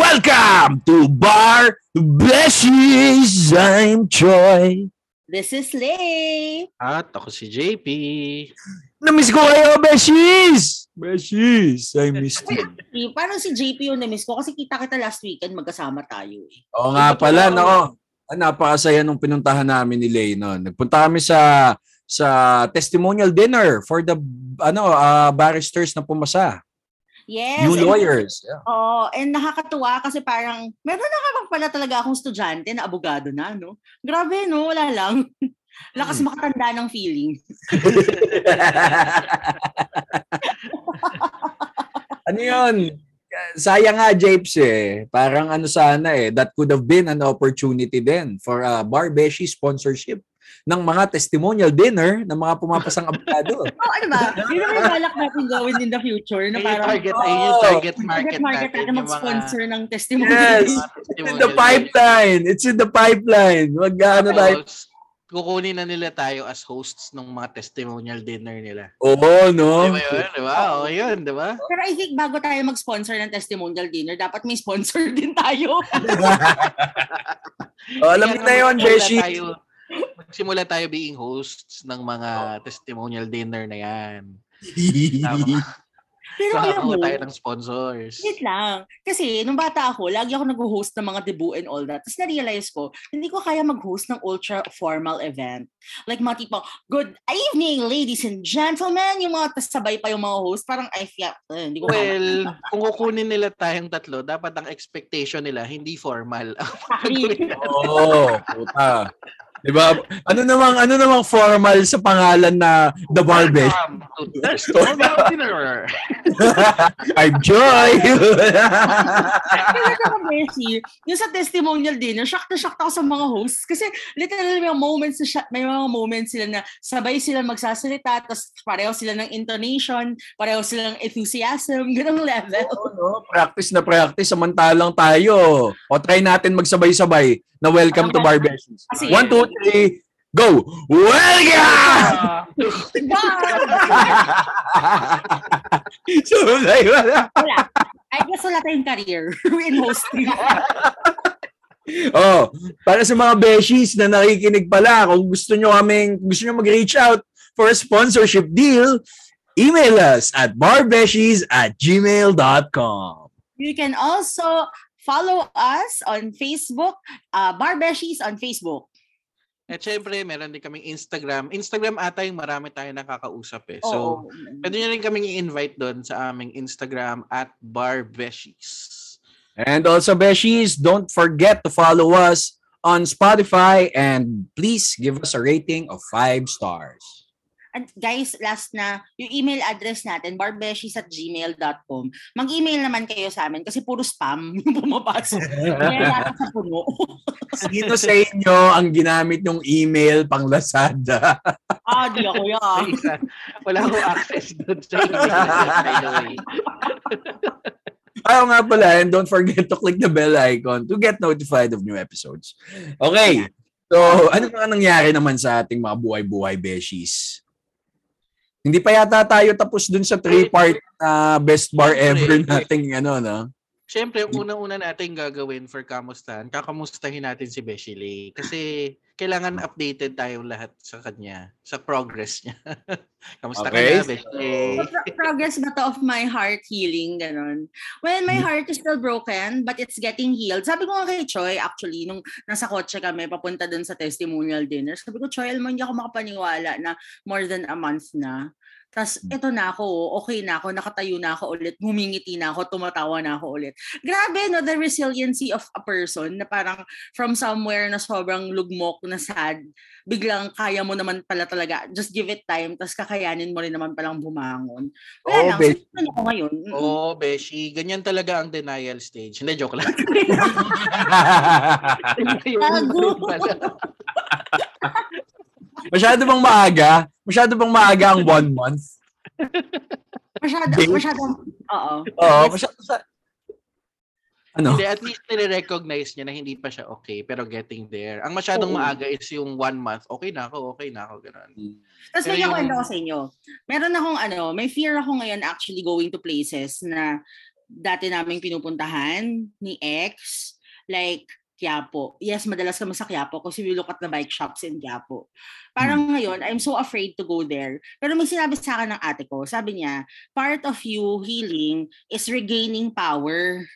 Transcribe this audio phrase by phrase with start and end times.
[0.00, 3.52] Welcome to Bar Beshies.
[3.52, 4.88] I'm Troy.
[5.28, 6.64] This is Lay.
[6.80, 7.84] At ako si JP.
[9.04, 10.88] Namiss ko kayo, Beshies!
[10.96, 13.12] Beshies, I missed you.
[13.12, 16.64] Parang si JP yung na-miss ko kasi kita kita last weekend magkasama tayo eh.
[16.80, 17.92] Oo nga pala, no.
[18.24, 20.64] Ah, Napakasaya nung pinuntahan namin ni Lay noon.
[20.64, 21.76] Nagpunta kami sa
[22.08, 24.16] sa testimonial dinner for the
[24.64, 26.64] ano ah, barristers na pumasa.
[27.30, 27.70] Yes.
[27.70, 28.42] New and- lawyers.
[28.42, 28.58] Yeah.
[28.66, 33.54] Oo, and nakakatuwa kasi parang meron na kapag pala talaga akong estudyante na abogado na,
[33.54, 33.78] no?
[34.02, 34.74] Grabe, no?
[34.74, 35.30] Wala lang.
[35.98, 37.38] Lakas makatanda ng feeling.
[42.28, 42.98] ano yun?
[43.54, 45.06] Sayang nga, Japes eh.
[45.06, 46.34] Parang ano sana eh.
[46.34, 50.18] That could have been an opportunity din for a Barbeshi sponsorship
[50.62, 53.64] ng mga testimonial dinner ng mga pumapasang abogado.
[53.64, 54.22] Oh, ano ba?
[54.46, 57.94] Yun ang may balak natin gawin in the future na parang target, ay, yung target
[57.94, 58.60] target market, market natin.
[58.60, 60.30] natin yung mga- mag-sponsor ng testimony.
[60.30, 60.68] Yes.
[60.68, 62.40] It's in testimonial the pipeline.
[62.44, 63.68] It's in the pipeline.
[63.72, 64.56] Wag ano tayo.
[65.30, 68.90] Kukunin na nila tayo as hosts ng mga testimonial dinner nila.
[68.98, 69.14] Oo,
[69.54, 69.86] no?
[69.86, 70.26] Di ba yun?
[70.26, 70.54] Di ba?
[70.74, 71.54] Oo, yun, di ba?
[71.54, 75.78] Pero I think bago tayo mag-sponsor ng testimonial dinner, dapat may sponsor din tayo.
[77.98, 79.18] Oh, alam niyo na yun, Beshi.
[79.18, 79.56] tayo,
[80.18, 84.22] magsimula tayo being hosts ng mga testimonial dinner na yan.
[85.22, 85.58] Tama.
[86.40, 88.16] Pero So, alam mo, tayo ng sponsors.
[88.24, 88.88] Wait lang.
[89.04, 92.00] Kasi nung bata ako, lagi ako nag-host ng mga debut and all that.
[92.00, 95.68] Tapos na-realize ko, hindi ko kaya mag-host ng ultra formal event.
[96.08, 99.20] Like mga tipong, good evening ladies and gentlemen.
[99.20, 100.64] Yung mga tas sabay pa yung mga host.
[100.64, 102.16] Parang I feel, eh, hindi ko kaya.
[102.16, 102.28] Well,
[102.72, 106.56] kung kukunin nila tayong tatlo, dapat ang expectation nila hindi formal.
[107.84, 109.12] Oo, puta.
[109.60, 109.92] Diba?
[110.24, 113.22] Ano namang ano namang formal sa pangalan na The?
[113.22, 115.84] Welcome to Testimonial Dinner.
[117.20, 117.90] I'm Joy.
[118.00, 123.68] Kaya ako, Beshi, yung sa testimonial dinner, shock na shock ako sa mga hosts.
[123.68, 123.84] Kasi
[124.16, 128.92] literally may moments, na siya- may mga moments sila na sabay sila magsasalita, tapos pareho
[128.96, 132.64] sila ng intonation, pareho sila ng enthusiasm, ganong level.
[132.72, 133.08] Oo, no?
[133.28, 135.36] Practice na practice samantalang tayo.
[135.76, 138.88] O try natin magsabay-sabay na welcome to Barbeshies.
[138.96, 139.12] Sige.
[139.12, 140.02] One, two, three,
[140.34, 140.64] go!
[140.88, 142.46] Welcome!
[146.24, 146.74] so, wala.
[147.34, 147.60] Wala.
[148.10, 149.30] I guess wala tayong career
[149.66, 150.28] in hosting.
[152.14, 152.54] Oh,
[152.86, 157.26] para sa mga beshies na nakikinig pala, kung gusto nyo kaming, gusto nyo mag-reach out
[157.58, 159.02] for a sponsorship deal,
[159.58, 163.26] email us at barbeshies at gmail.com.
[163.58, 164.70] You can also
[165.02, 166.94] follow us on Facebook,
[167.32, 168.89] uh, Barbeshies on Facebook.
[169.70, 171.54] At syempre, meron din kaming Instagram.
[171.54, 173.80] Instagram ata yung marami tayo nakakausap eh.
[173.86, 174.34] So, Oo.
[174.58, 178.98] pwede nyo rin kaming i-invite doon sa aming Instagram at Barbeshies.
[179.54, 185.40] And also, beshies, don't forget to follow us on Spotify and please give us a
[185.40, 187.19] rating of five stars.
[187.70, 192.10] And guys, last na, yung email address natin, barbeshies at gmail.com.
[192.34, 195.38] Mag-email naman kayo sa amin kasi puro spam yung pumapasok.
[195.78, 196.82] Kaya sa puno.
[197.54, 201.38] Sino sa inyo ang ginamit yung email pang Lazada?
[201.90, 202.86] ah, di ako yan.
[203.62, 205.30] Wala akong access doon sa email,
[205.70, 206.34] by the way.
[208.26, 211.86] Ayaw nga pala, and don't forget to click the bell icon to get notified of
[211.86, 212.58] new episodes.
[212.98, 213.46] Okay.
[213.90, 217.42] So, ano nga nangyari naman sa ating mga buhay-buhay beshies?
[218.60, 223.38] Hindi pa yata tayo tapos dun sa three-part na best bar ever nating ano, no?
[223.90, 228.30] Siyempre, ang unang-una natin gagawin for kamustahan, kakamustahin natin si Beshi Lee.
[228.30, 232.56] Kasi kailangan updated tayong lahat sa kanya, sa progress niya.
[233.44, 234.00] Kamusta Okay.
[234.00, 234.80] ka na, Beshi Lee?
[234.80, 237.68] Pro- progress ba to of my heart healing, ganun.
[238.00, 240.64] Well, my heart is still broken, but it's getting healed.
[240.64, 244.96] Sabi ko nga kay Choi, actually, nung nasa kotse kami, papunta dun sa testimonial dinner,
[244.96, 246.96] sabi ko, Choi, alam mo, hindi ako makapaniwala na
[247.28, 248.48] more than a month na.
[248.90, 253.22] Tapos, eto na ako, okay na ako, nakatayo na ako ulit, humingiti na ako, tumatawa
[253.22, 253.78] na ako ulit.
[254.02, 256.82] Grabe, no, the resiliency of a person na parang
[257.14, 259.62] from somewhere na sobrang lugmok na sad,
[260.02, 263.94] biglang kaya mo naman pala talaga, just give it time, tapos kakayanin mo rin naman
[263.94, 264.90] palang bumangon.
[265.22, 266.54] Wala Oo, lang, be- so, ano ngayon.
[266.74, 267.70] Oo, Beshi.
[267.70, 269.46] Ganyan talaga ang denial stage.
[269.46, 269.86] Hindi, joke lang.
[272.42, 273.14] Gago.
[275.94, 277.08] Masyado bang maaga?
[277.30, 278.98] Masyado bang maaga ang one month?
[280.42, 280.90] Masyado, Date?
[280.90, 281.94] masyadong, oo.
[282.02, 282.98] Oo, masyado sa...
[284.58, 284.74] Ano?
[284.74, 288.18] Hindi, at least nire-recognize niya na hindi pa siya okay, pero getting there.
[288.26, 288.78] Ang masyadong Oo.
[288.82, 290.02] maaga is yung one month.
[290.10, 291.78] Okay na ako, okay na ako, ganun.
[292.10, 293.18] Tapos Pero may yung- kwento ko sa inyo.
[293.70, 297.22] Meron akong ano, may fear ako ngayon actually going to places na
[297.70, 300.18] dati naming pinupuntahan ni ex,
[300.90, 302.16] like Quiapo.
[302.16, 305.28] Yes, madalas kami sa Quiapo kasi we look at the bike shops in Quiapo.
[305.76, 307.84] Parang ngayon, I'm so afraid to go there.
[308.00, 312.32] Pero may sinabi sa akin ng ate ko, sabi niya, part of you healing is
[312.32, 313.68] regaining power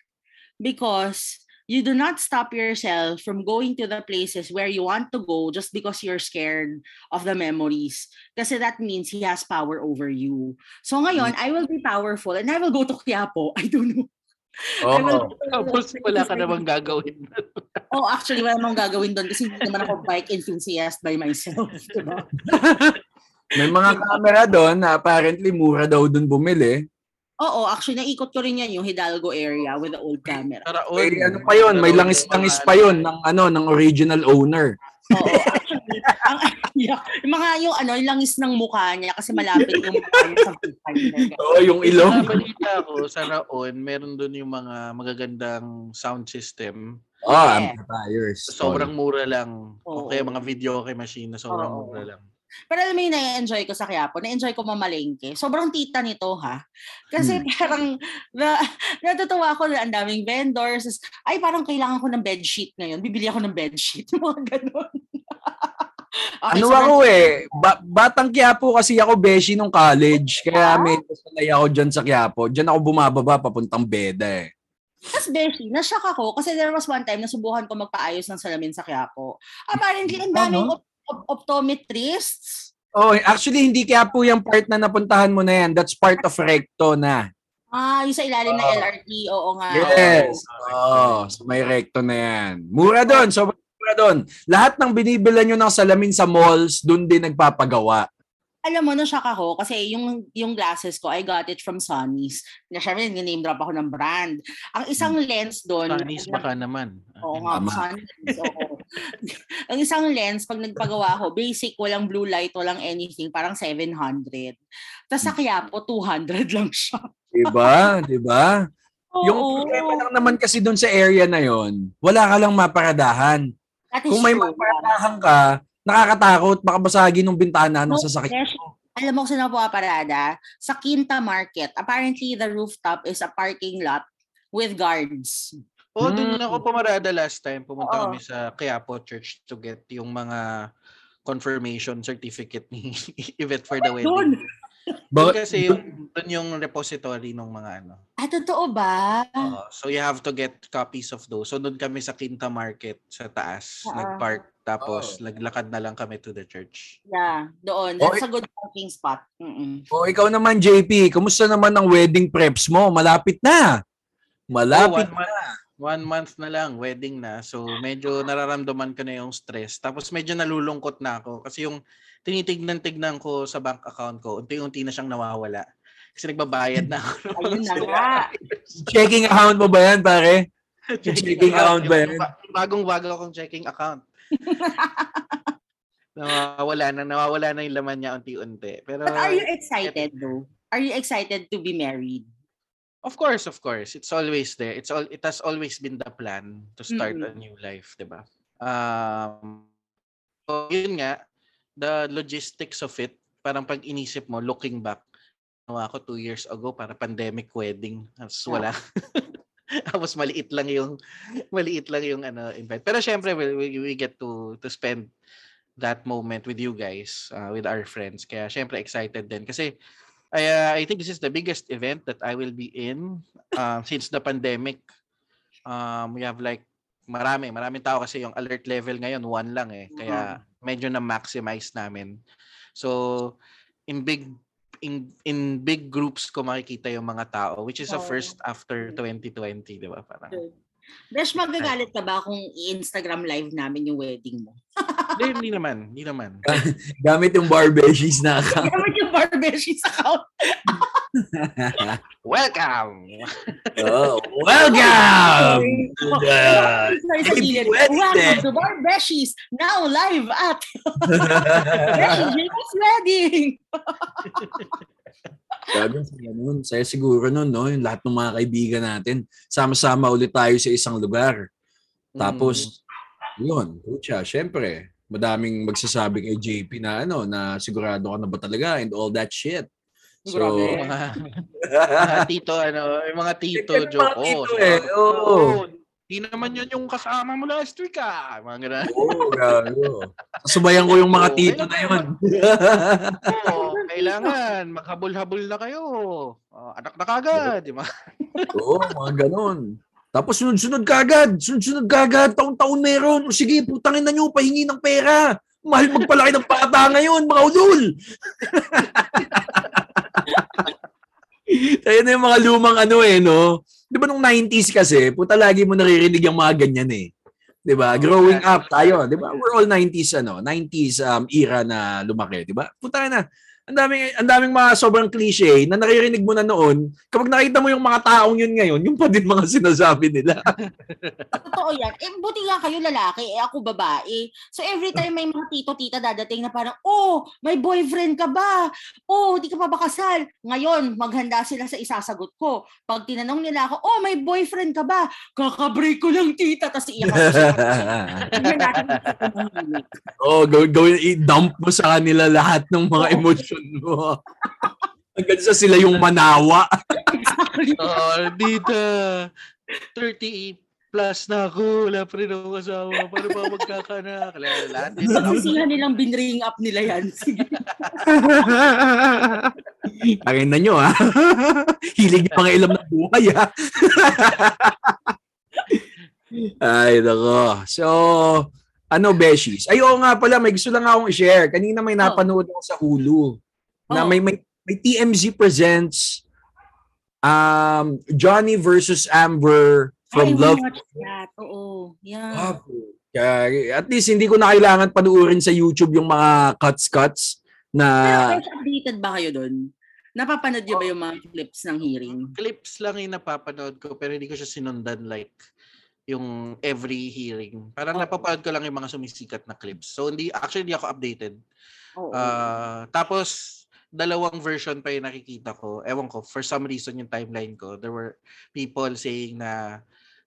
[0.57, 5.21] because you do not stop yourself from going to the places where you want to
[5.25, 6.81] go just because you're scared
[7.13, 8.09] of the memories.
[8.37, 10.57] Kasi that means he has power over you.
[10.85, 13.53] So ngayon, I will be powerful and I will go to Quiapo.
[13.61, 14.09] I don't know.
[14.85, 17.27] I will- Tapos wala ka namang gagawin.
[17.95, 21.71] Oh, actually, wala namang gagawin doon kasi hindi naman ako bike enthusiast by myself.
[21.95, 22.27] Diba?
[23.55, 26.91] May mga camera doon na apparently mura daw doon bumili.
[27.39, 30.63] Oo, actually, naikot ko rin yan yung Hidalgo area with the old camera.
[30.67, 30.99] Karaon.
[30.99, 34.75] May ano pa yun, may langis-langis pa yun ng ano ng original owner.
[35.15, 36.39] Oo, actually, ang,
[36.79, 40.39] yeah, yung mga yung ano, yung langis ng mukha niya kasi malapit yung mukha niya
[40.41, 41.37] sa viewfinder.
[41.43, 42.15] Oo, yung ilong.
[42.23, 47.03] Sa balita ko, sa Raon, meron doon yung mga magagandang sound system.
[47.25, 47.73] Ah, Yeah.
[47.73, 48.41] amplifiers.
[48.49, 49.81] Sobrang mura lang.
[49.83, 50.07] Oo.
[50.07, 51.89] O kaya mga video kay machine na sobrang Oo.
[51.89, 52.23] mura lang.
[52.71, 55.35] Pero alam mo yung na-enjoy ko sa Quiapo, na-enjoy ko mamalengke.
[55.35, 56.63] Sobrang tita nito ha.
[57.11, 57.99] Kasi parang
[58.31, 58.63] na,
[59.03, 60.87] natutuwa ako na ang daming vendors.
[61.27, 63.03] Ay, parang kailangan ko ng bedsheet ngayon.
[63.03, 64.07] Bibili ako ng bedsheet.
[64.23, 64.93] Mga ganun.
[66.39, 70.47] Okay, ano so ako eh, ba- batang Quiapo kasi ako beshi nung college.
[70.47, 72.47] Kaya may sanay ako dyan sa Quiapo.
[72.47, 74.55] Dyan ako bumababa papuntang Beda eh.
[75.05, 78.73] Tapos Beshi, na-shock ako kasi there was one time na subukan ko magpaayos ng salamin
[78.73, 79.37] sa Quiapo.
[79.67, 80.75] Apparently, ang daming Ano?
[80.75, 82.73] op- op- optometrists.
[82.91, 85.75] Oh, actually hindi Quiapo yung part na napuntahan mo na yan.
[85.75, 87.29] That's part of Recto na.
[87.69, 88.77] Ah, yung sa ilalim ng Oh.
[88.79, 89.69] LRT, oo nga.
[89.75, 90.47] Yes.
[90.71, 92.53] Oh, so may Recto na yan.
[92.65, 93.35] Mura doon.
[93.35, 94.17] Sobrang mura doon.
[94.47, 98.07] Lahat ng binibilan nyo ng salamin sa malls, doon din nagpapagawa.
[98.65, 102.41] Alam mo, na-shock ako kasi yung, yung glasses ko, I got it from Sonny's.
[102.73, 104.41] Na syempre, name drop ako ng brand.
[104.73, 106.97] Ang isang lens doon, Chinese baka naman.
[107.21, 107.61] Oo nga.
[107.61, 108.41] Sonny's.
[108.41, 108.81] oo.
[109.71, 114.57] ang isang lens, pag nagpagawa ako, basic, walang blue light, walang anything, parang 700.
[115.13, 117.05] Tapos sa Quiapo, 200 lang siya.
[117.29, 118.01] Diba?
[118.01, 118.73] Diba?
[119.29, 119.51] Yung Oo.
[119.63, 123.41] problema lang naman kasi doon sa area na yon, wala ka lang maparadahan.
[123.95, 124.51] That Kung may true.
[124.51, 125.39] maparadahan ka,
[125.85, 128.43] nakakatakot, baka basagin ng bintana ng No, sasakyan.
[128.43, 128.57] Besh,
[128.95, 130.23] alam mo kung saan ako pumaparada?
[130.57, 131.71] Sa Quinta Market.
[131.75, 134.03] Apparently, the rooftop is a parking lot
[134.49, 135.53] with guards.
[135.93, 136.43] Oh, doon Mm.
[136.43, 137.63] ako pumarada last time.
[137.63, 138.03] Pumunta Oo.
[138.09, 140.71] kami sa Quiapo Church to get yung mga
[141.23, 142.91] confirmation certificate ni
[143.41, 144.07] Yvette for the wedding.
[144.07, 144.31] Doon!
[145.09, 147.95] Doon Ba- kasi yung, doon yung repository ng mga ano.
[148.15, 149.25] Ah, totoo ba?
[149.33, 149.65] Oo.
[149.73, 151.49] so you have to get copies of those.
[151.49, 153.97] So doon kami sa Quinta Market sa taas, Oo.
[153.97, 157.05] nag-park tapos naglakad na lang kami to the church.
[157.05, 158.01] Yeah, doon.
[158.01, 159.21] Oh, That's a good parking spot.
[159.37, 159.85] Mm-mm.
[159.93, 162.89] O ikaw naman, JP, kumusta naman ang wedding preps mo?
[162.89, 163.85] Malapit na.
[164.49, 167.45] Malapit Oh, one month, one month na lang, wedding na.
[167.45, 169.77] So medyo nararamdaman ko na yung stress.
[169.77, 171.85] Tapos medyo nalulungkot na ako kasi yung
[172.25, 175.61] tinitignan-tignan ko sa bank account ko, unti-unti na siyang nawawala.
[176.17, 177.13] Kasi nagbabayad na ako.
[177.21, 178.11] ng Ayun na nga.
[178.89, 180.49] Checking account mo ba yan, pare?
[181.05, 182.17] Checking account ba yan?
[182.55, 184.01] Bagong-bago akong checking account.
[186.19, 188.87] nawawala na, nawawala na yung laman niya unti-unti.
[188.87, 190.47] Pero But are you excited though?
[190.71, 192.27] Are you excited to be married?
[193.05, 194.73] of course, of course, it's always there.
[194.73, 197.37] It's all it has always been the plan to start Mm-mm.
[197.37, 198.25] a new life, 'di ba?
[198.59, 199.69] Um
[200.49, 201.21] so yun nga,
[201.77, 205.05] the logistics of it, parang pag inisip mo looking back,
[205.69, 208.09] nawa ako two years ago para pandemic wedding.
[208.17, 208.73] Tapos wala.
[209.91, 211.01] Tapos maliit lang yung
[211.49, 212.85] maliit lang yung ano invite.
[212.85, 215.09] Pero syempre we, we, we get to to spend
[215.75, 218.23] that moment with you guys, uh, with our friends.
[218.29, 219.75] Kaya syempre excited din kasi
[220.35, 223.23] I uh, I think this is the biggest event that I will be in
[223.55, 224.83] uh, since the pandemic.
[225.65, 226.67] Um, we have like
[227.09, 229.87] marami, maraming tao kasi yung alert level ngayon one lang eh.
[229.95, 232.21] Kaya medyo na maximize namin.
[232.75, 233.39] So
[233.87, 234.29] in big
[234.85, 239.65] in in big groups ko makikita yung mga tao which is a first after 2020,
[239.81, 240.05] 'di ba?
[240.05, 240.53] Parang
[241.09, 244.53] Besh, magagalit ka ba kung i-Instagram live namin yung wedding mo?
[245.15, 246.31] hindi, hindi naman, hindi naman.
[247.07, 248.69] Gamit yung barbeshies na account.
[248.69, 250.23] Gamit yung Barbeshies account.
[252.27, 253.07] Welcome.
[253.79, 255.63] oh, welcome!
[255.95, 256.39] to the
[256.99, 257.71] sa Happy gilid.
[257.71, 257.99] wedding.
[257.99, 260.61] Welcome to Barbeshies, now live at
[261.99, 263.45] Beshi James Wedding.
[265.65, 266.59] Gagawin saya nun.
[266.61, 267.71] Saya siguro nun, no?
[267.71, 269.17] Yung lahat ng mga kaibigan natin.
[269.49, 271.49] Sama-sama ulit tayo sa isang lugar.
[272.13, 272.85] Tapos,
[273.41, 278.83] yun, pucha, syempre, madaming magsasabi kay JP na ano, na sigurado ka na ba talaga
[278.83, 279.71] and all that shit.
[280.27, 280.83] So, Grabe.
[280.83, 280.99] Mga,
[281.95, 284.03] mga tito, ano, yung mga tito joke.
[284.03, 285.37] mga tito Oh, eh, oo.
[285.63, 285.65] oh,
[286.05, 288.37] Di naman yun yung kasama mo last week ah.
[288.45, 288.87] Mga ganun.
[288.93, 290.13] Oo, gago.
[290.45, 292.05] Subayan ko yung mga Oo, tito na yun.
[293.49, 295.83] Oo, kailangan maghabol-habol na kayo.
[296.37, 297.89] Oh, anak na kagad, di ba?
[298.61, 299.81] Oo, mga ganon.
[300.15, 301.43] Tapos sunod-sunod kagad.
[301.43, 302.39] Sunod-sunod kagad.
[302.39, 303.27] Taon-taon meron.
[303.27, 305.35] O sige, putangin na nyo, pahingi ng pera.
[305.67, 307.83] Mahal magpalaki ng bata ngayon, mga ulol.
[311.89, 313.67] Ayun na yung mga lumang ano eh, no?
[313.91, 317.11] Di ba nung 90s kasi, puta lagi mo naririnig yung mga ganyan eh.
[317.65, 317.97] Di ba?
[317.97, 319.33] Growing up tayo, di ba?
[319.33, 322.69] We're all 90s ano, 90s um, era na lumaki, di ba?
[322.77, 323.25] Puta na.
[323.65, 326.93] Ang daming ang daming mga sobrang cliche na naririnig mo na noon.
[327.09, 330.37] Kapag nakita mo yung mga taong yun ngayon, yung pa din mga sinasabi nila.
[331.33, 331.97] Totoo yan.
[331.97, 334.29] Eh, buti nga kayo lalaki, eh ako babae.
[334.53, 338.69] So every time may mga tito-tita dadating na parang, oh, may boyfriend ka ba?
[339.09, 340.29] Oh, di ka pa ba kasal?
[340.45, 342.69] Ngayon, maghanda sila sa isasagot ko.
[342.85, 345.09] Pag tinanong nila ako, oh, may boyfriend ka ba?
[345.33, 347.33] Kakabreak ko lang tita, tapos iiyak ako
[350.29, 353.21] oh, gawin, gawin, i-dump mo sa kanila lahat ng mga Oo.
[353.55, 354.19] Emosyon mo.
[355.15, 356.67] Hanggang sa sila yung manawa.
[357.15, 357.79] Exactly.
[357.79, 358.75] Oh, dito.
[359.95, 360.59] 30
[360.91, 361.87] plus na ako.
[361.87, 363.07] Wala pa rin ako kasama.
[363.07, 364.35] Paano ba magkakanak?
[364.35, 365.07] Lahat- din.
[365.07, 367.15] Pagsisihan nilang binring up nila yan.
[367.15, 367.47] Sige.
[370.27, 370.91] Akin na nyo, ha?
[371.99, 373.45] Hilig yung mga ilam ng buhay, ha?
[376.59, 377.63] Ay, nako.
[377.71, 377.87] So,
[378.91, 379.71] ano, Beshies?
[379.71, 381.55] Ay, oo nga pala, may gusto lang akong i-share.
[381.55, 383.39] Kanina may napanood ako sa Hulu.
[383.95, 384.11] Na Oh.
[384.11, 386.27] may, may, may TMZ presents
[387.23, 390.61] um, Johnny versus Amber from I Love
[391.01, 391.31] that.
[391.39, 391.95] Oo.
[392.03, 392.35] Yeah.
[392.35, 392.55] Ah,
[393.15, 397.39] kaya, at least hindi ko na kailangan panuorin sa YouTube yung mga cuts-cuts
[397.71, 399.55] na Pero guys, updated ba kayo doon?
[400.15, 402.19] Napapanood niyo ba yung mga clips ng hearing?
[402.39, 405.35] Clips lang yung napapanood ko pero hindi ko siya sinundan like
[406.07, 407.75] yung every hearing.
[407.75, 408.03] Parang Oo.
[408.03, 409.91] napapanood ko lang yung mga sumisikat na clips.
[409.91, 411.35] So hindi actually hindi ako updated.
[411.99, 412.15] Oo.
[412.15, 413.64] Ah, tapos
[413.95, 415.79] dalawang version pa yung nakikita ko.
[415.87, 418.19] Ewan ko, for some reason yung timeline ko, there were
[418.51, 419.79] people saying na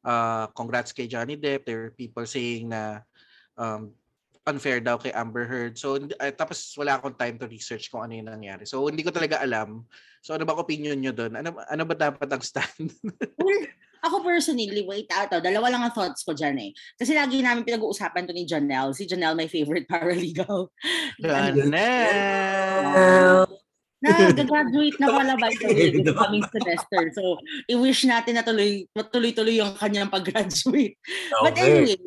[0.07, 1.67] uh, congrats kay Johnny Depp.
[1.67, 3.03] There were people saying na
[3.59, 3.91] um,
[4.47, 5.75] unfair daw kay Amber Heard.
[5.75, 8.63] So, ay, tapos wala akong time to research kung ano yung nangyari.
[8.63, 9.83] So, hindi ko talaga alam.
[10.23, 11.35] So, ano ba opinion nyo doon?
[11.35, 12.95] Ano, ano ba dapat ang stand?
[14.07, 15.27] Ako personally, wait out.
[15.35, 16.71] Oh, dalawa lang ang thoughts ko dyan eh.
[16.95, 18.95] Kasi lagi namin pinag-uusapan to ni Janelle.
[18.95, 20.71] Si Janelle, my favorite paralegal.
[21.19, 22.47] Janelle!
[23.97, 27.01] na graduate na pala by the way this coming semester.
[27.17, 31.01] So, i-wish natin na tuloy, tuloy-tuloy yung kanyang pag-graduate.
[31.41, 31.97] But anyway,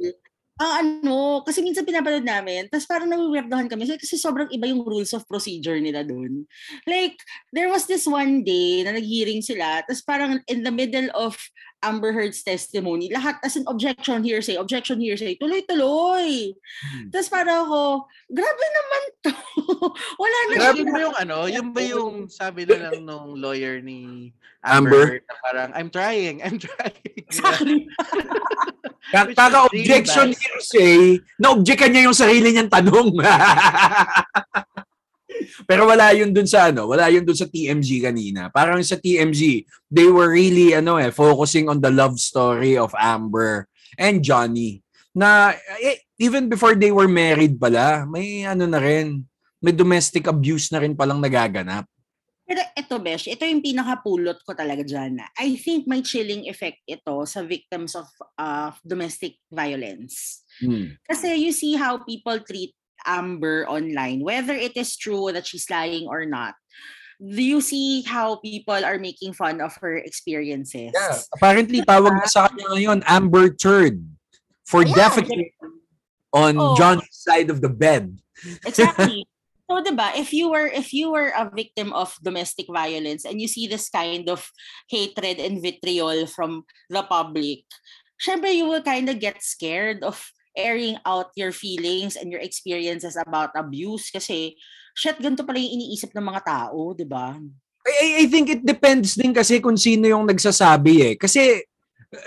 [0.60, 5.10] ang ano, kasi minsan pinapanood namin, tapos parang nawiwirdohan kami kasi sobrang iba yung rules
[5.16, 6.44] of procedure nila doon.
[6.84, 7.16] Like,
[7.48, 11.34] there was this one day na nag-hearing sila, tapos parang in the middle of
[11.80, 16.52] Amber Heard's testimony, lahat as an objection hearsay, objection hearsay, tuloy-tuloy.
[16.52, 17.08] Hmm.
[17.08, 17.82] Tapos parang ako,
[18.28, 19.32] grabe naman to.
[20.22, 21.36] Wala na Grabe ba yung ano?
[21.48, 24.28] Yung ba yung sabi na lang nung lawyer ni
[24.60, 25.16] Amber?
[25.16, 27.00] Amber, na parang, I'm trying, I'm trying.
[27.24, 27.88] Exactly.
[29.08, 33.08] Ka- Kaka-objection hearsay, na-objectan niya yung sarili niyang tanong.
[35.68, 38.48] Pero wala yun dun sa ano, wala yun dun sa TMZ kanina.
[38.52, 43.68] Parang sa TMZ, they were really ano eh focusing on the love story of Amber
[43.98, 44.80] and Johnny.
[45.12, 49.24] Na eh, even before they were married pala, may ano na rin,
[49.58, 51.88] may domestic abuse na rin palang nagaganap.
[52.50, 55.22] Pero ito, Besh, ito yung pinakapulot ko talaga dyan.
[55.22, 60.42] na I think may chilling effect ito sa victims of uh, domestic violence.
[60.58, 60.98] Hmm.
[61.06, 62.74] Kasi you see how people treat
[63.06, 66.54] Amber online, whether it is true that she's lying or not.
[67.20, 70.92] Do you see how people are making fun of her experiences?
[70.96, 71.20] Yeah.
[71.36, 74.00] Apparently, tawag na sa kanya ngayon, Amber Turd.
[74.64, 75.52] For Yeah, definitely
[76.32, 76.78] on Oh.
[76.78, 78.16] John's side of the bed.
[78.64, 79.26] Exactly.
[79.70, 83.38] So, 'di ba, if you were if you were a victim of domestic violence and
[83.38, 84.42] you see this kind of
[84.90, 87.62] hatred and vitriol from the public,
[88.18, 90.18] syempre you will kind of get scared of
[90.52, 94.54] airing out your feelings and your experiences about abuse kasi
[94.92, 97.38] shit ganito pala yung iniisip ng mga tao, 'di ba?
[97.80, 101.14] I, I- I think it depends din kasi kung sino yung nagsasabi eh.
[101.16, 101.64] Kasi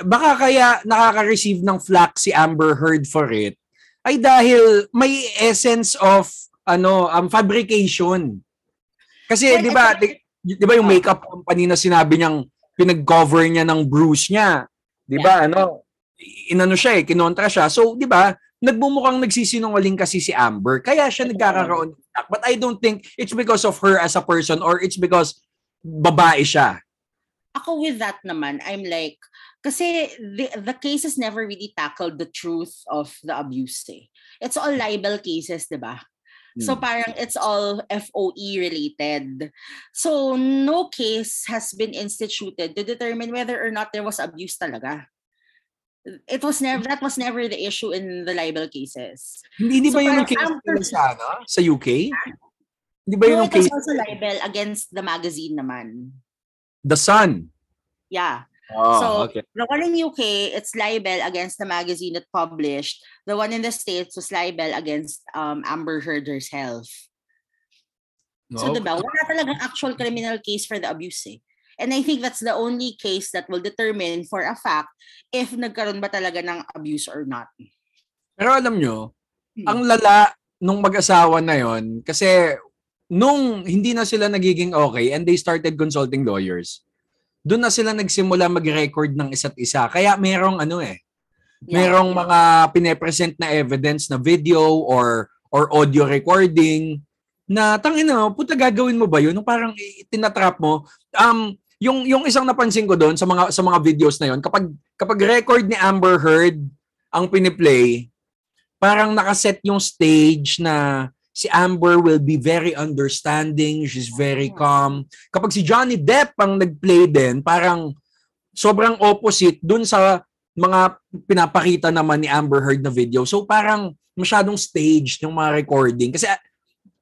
[0.01, 3.59] baka kaya nakaka-receive ng flack si Amber Heard for it
[4.03, 6.31] ay dahil may essence of
[6.63, 8.39] ano um fabrication.
[9.27, 10.07] Kasi Well, 'di ba di,
[10.63, 10.91] ba yung Oh.
[10.91, 14.67] makeup company na sinabi niyang pinag-cover niya ng bruise niya,
[15.03, 15.45] 'di ba?
[15.47, 15.82] Ano
[16.49, 17.67] inano siya eh, kinontra siya.
[17.67, 18.33] So, 'di ba?
[18.63, 20.79] Nagbumukhang nagsisinungaling kasi si Amber.
[20.79, 22.27] Kaya siya nagkakaroon ng flack.
[22.31, 25.43] But I don't think it's because of her as a person or it's because
[25.83, 26.79] babae siya.
[27.53, 29.19] Ako with that naman, I'm like,
[29.61, 34.07] kasi the, the cases never really tackled the truth of the abuse eh.
[34.39, 35.99] It's all libel cases, di ba?
[36.61, 36.85] So Hmm.
[36.85, 39.49] parang it's all FOE related.
[39.89, 45.09] So no case has been instituted to determine whether or not there was abuse talaga.
[46.27, 49.39] It was never that was never the issue in the libel cases.
[49.55, 51.27] Hindi, hindi So, ba yun yung case after- sa, ano?
[51.47, 52.11] sa UK?
[53.07, 53.71] Hindi ba yun No, yung case?
[53.71, 56.11] also libel against the magazine naman.
[56.83, 57.47] The Sun.
[58.11, 58.43] Yeah.
[58.73, 59.43] Oh, so okay.
[59.55, 62.99] the one in UK, it's libel against the magazine that published.
[63.27, 66.87] The one in the States was libel against um, Amber Heard herself.
[68.55, 68.79] So Okay.
[68.79, 71.39] diba, wala talagang actual criminal case for the abuse eh.
[71.83, 74.87] And I think that's the only case that will determine for a fact
[75.35, 77.51] if nagkaroon ba talaga ng abuse or not.
[78.39, 79.11] Pero alam nyo,
[79.53, 79.69] Hmm.
[79.69, 82.25] ang lala nung mag-asawa na yon kasi
[83.05, 86.81] nung hindi na sila nagiging okay and they started consulting lawyers,
[87.45, 89.85] doon na sila nagsimula mag-record ng isa't isa.
[89.91, 91.03] Kaya merong ano eh,
[91.63, 91.85] Yeah.
[91.85, 92.39] merong mga
[92.73, 96.99] pine-present na evidence na video or or audio recording
[97.45, 99.31] na tangin na, puta gagawin mo ba yun?
[99.37, 99.71] Nung parang
[100.09, 100.83] tinatrap mo.
[101.13, 104.71] Um, yung yung isang napansin ko doon sa mga sa mga videos na yon, kapag
[104.95, 106.63] kapag record ni Amber Heard
[107.11, 108.07] ang piniplay,
[108.79, 115.03] parang nakaset yung stage na si Amber will be very understanding, she's very calm.
[115.33, 117.91] Kapag si Johnny Depp ang nag-play din, parang
[118.55, 120.21] sobrang opposite dun sa
[120.53, 123.25] mga pinapakita naman ni Amber Heard na video.
[123.25, 126.13] So parang masyadong staged yung mga recording.
[126.13, 126.29] Kasi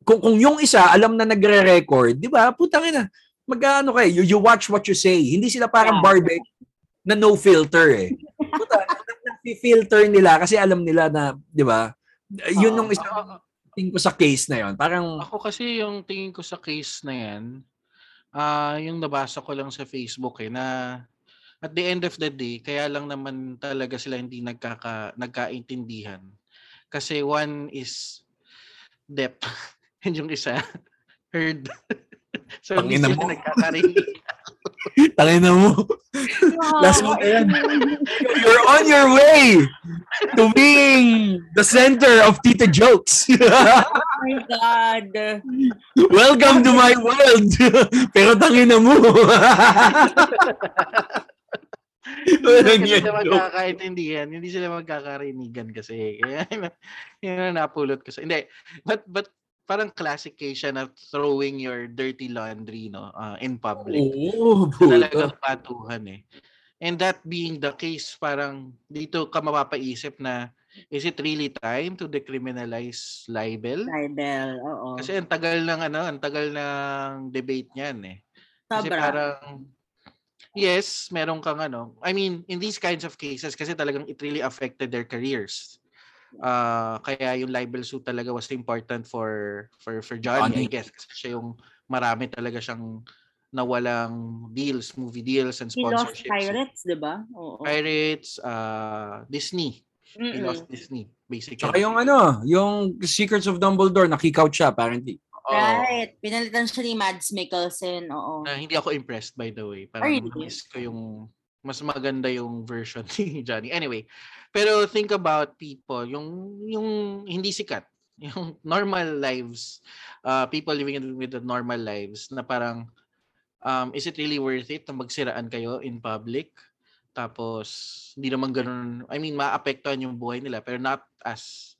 [0.07, 2.55] kung, kung yung isa alam na nagre-record, di ba?
[2.55, 3.11] Putang ina,
[3.51, 5.19] mag-ano kayo, you, you watch what you say.
[5.19, 6.05] Hindi sila parang Yeah.
[6.07, 6.43] Barbie
[7.03, 8.09] na no filter eh.
[8.39, 8.77] Puta,
[9.65, 11.91] filter nila kasi alam nila na, di ba?
[12.31, 12.95] Yun yung Oo.
[12.95, 13.41] isang
[13.75, 14.73] tingin ko sa case na yon.
[14.79, 17.43] Parang, Ako kasi yung tingin ko sa case na yan,
[18.31, 20.95] ah yung nabasa ko lang sa Facebook eh, na
[21.61, 26.21] at the end of the day, kaya lang naman talaga sila hindi nagkaka, nagkaintindihan.
[26.89, 28.23] Kasi one is
[29.05, 29.43] Depp,
[30.05, 30.61] and yung isa,
[31.33, 31.71] Heard.
[32.65, 33.27] so hindi Tangina mo.
[33.27, 33.97] nagkakarinig.
[35.15, 35.71] tangin na mo.
[36.81, 37.47] Last mo yan.
[38.41, 39.67] You're on your way
[40.35, 43.27] to being the center of Tita Jokes.
[44.21, 45.09] Oh my God.
[46.13, 47.49] Welcome to my world.
[48.13, 48.93] Pero tangin na mo.
[52.21, 56.21] Walang Hindi sila magkakaintindihan, hindi sila magkakarinigan kasi.
[56.21, 56.69] Kaya yun,
[57.25, 58.21] yun ang napulot ko sa.
[58.21, 58.45] Hindi,
[58.85, 59.25] but but
[59.71, 64.03] parang classic case siya na throwing your dirty laundry no uh, in public.
[64.03, 65.39] Oo, Talagang puta.
[65.39, 66.21] patuhan eh.
[66.83, 70.51] And that being the case, parang dito ka mapapaisip na
[70.91, 73.87] is it really time to decriminalize libel?
[73.87, 74.99] Libel, oo.
[74.99, 78.17] Kasi ang tagal ng ano, ang tagal ng debate niyan eh.
[78.67, 78.99] Kasi Sobra.
[78.99, 79.71] parang
[80.51, 81.95] yes, meron kang ano.
[82.03, 85.79] I mean, in these kinds of cases kasi talagang it really affected their careers.
[86.39, 90.63] Uh, kaya yung libel suit talaga was important for for for Johnny, Johnny.
[90.63, 90.87] I guess.
[90.87, 91.59] Kasi siya yung
[91.91, 93.03] marami talaga siyang
[93.51, 96.31] nawalang deals, movie deals and He lost sponsorships.
[96.31, 97.19] Pirates, di ba?
[97.35, 97.59] Oo.
[97.59, 99.83] Pirates, uh, Disney.
[100.15, 100.47] He Mm-mm.
[100.47, 101.59] lost Disney, basically.
[101.59, 105.19] Tsaka yung ano, yung Secrets of Dumbledore, na-kick out siya apparently.
[105.51, 105.55] Oo.
[105.55, 106.15] Right.
[106.23, 108.07] Pinalitan siya ni Mads Mikkelsen.
[108.07, 108.47] Oo.
[108.47, 109.83] na hindi ako impressed by the way.
[109.87, 110.31] Parang really?
[110.47, 111.27] miss ko yung
[111.61, 113.69] mas maganda yung version ni Johnny.
[113.69, 114.05] Anyway,
[114.49, 116.87] pero think about people, yung yung
[117.29, 117.85] hindi sikat,
[118.27, 119.81] yung normal lives,
[120.25, 122.89] uh, people living in, with the normal lives na parang
[123.61, 126.51] um, is it really worth it na magsiraan kayo in public?
[127.13, 127.67] Tapos
[128.17, 131.75] hindi naman ganun, I mean, maapektuhan yung buhay nila pero not as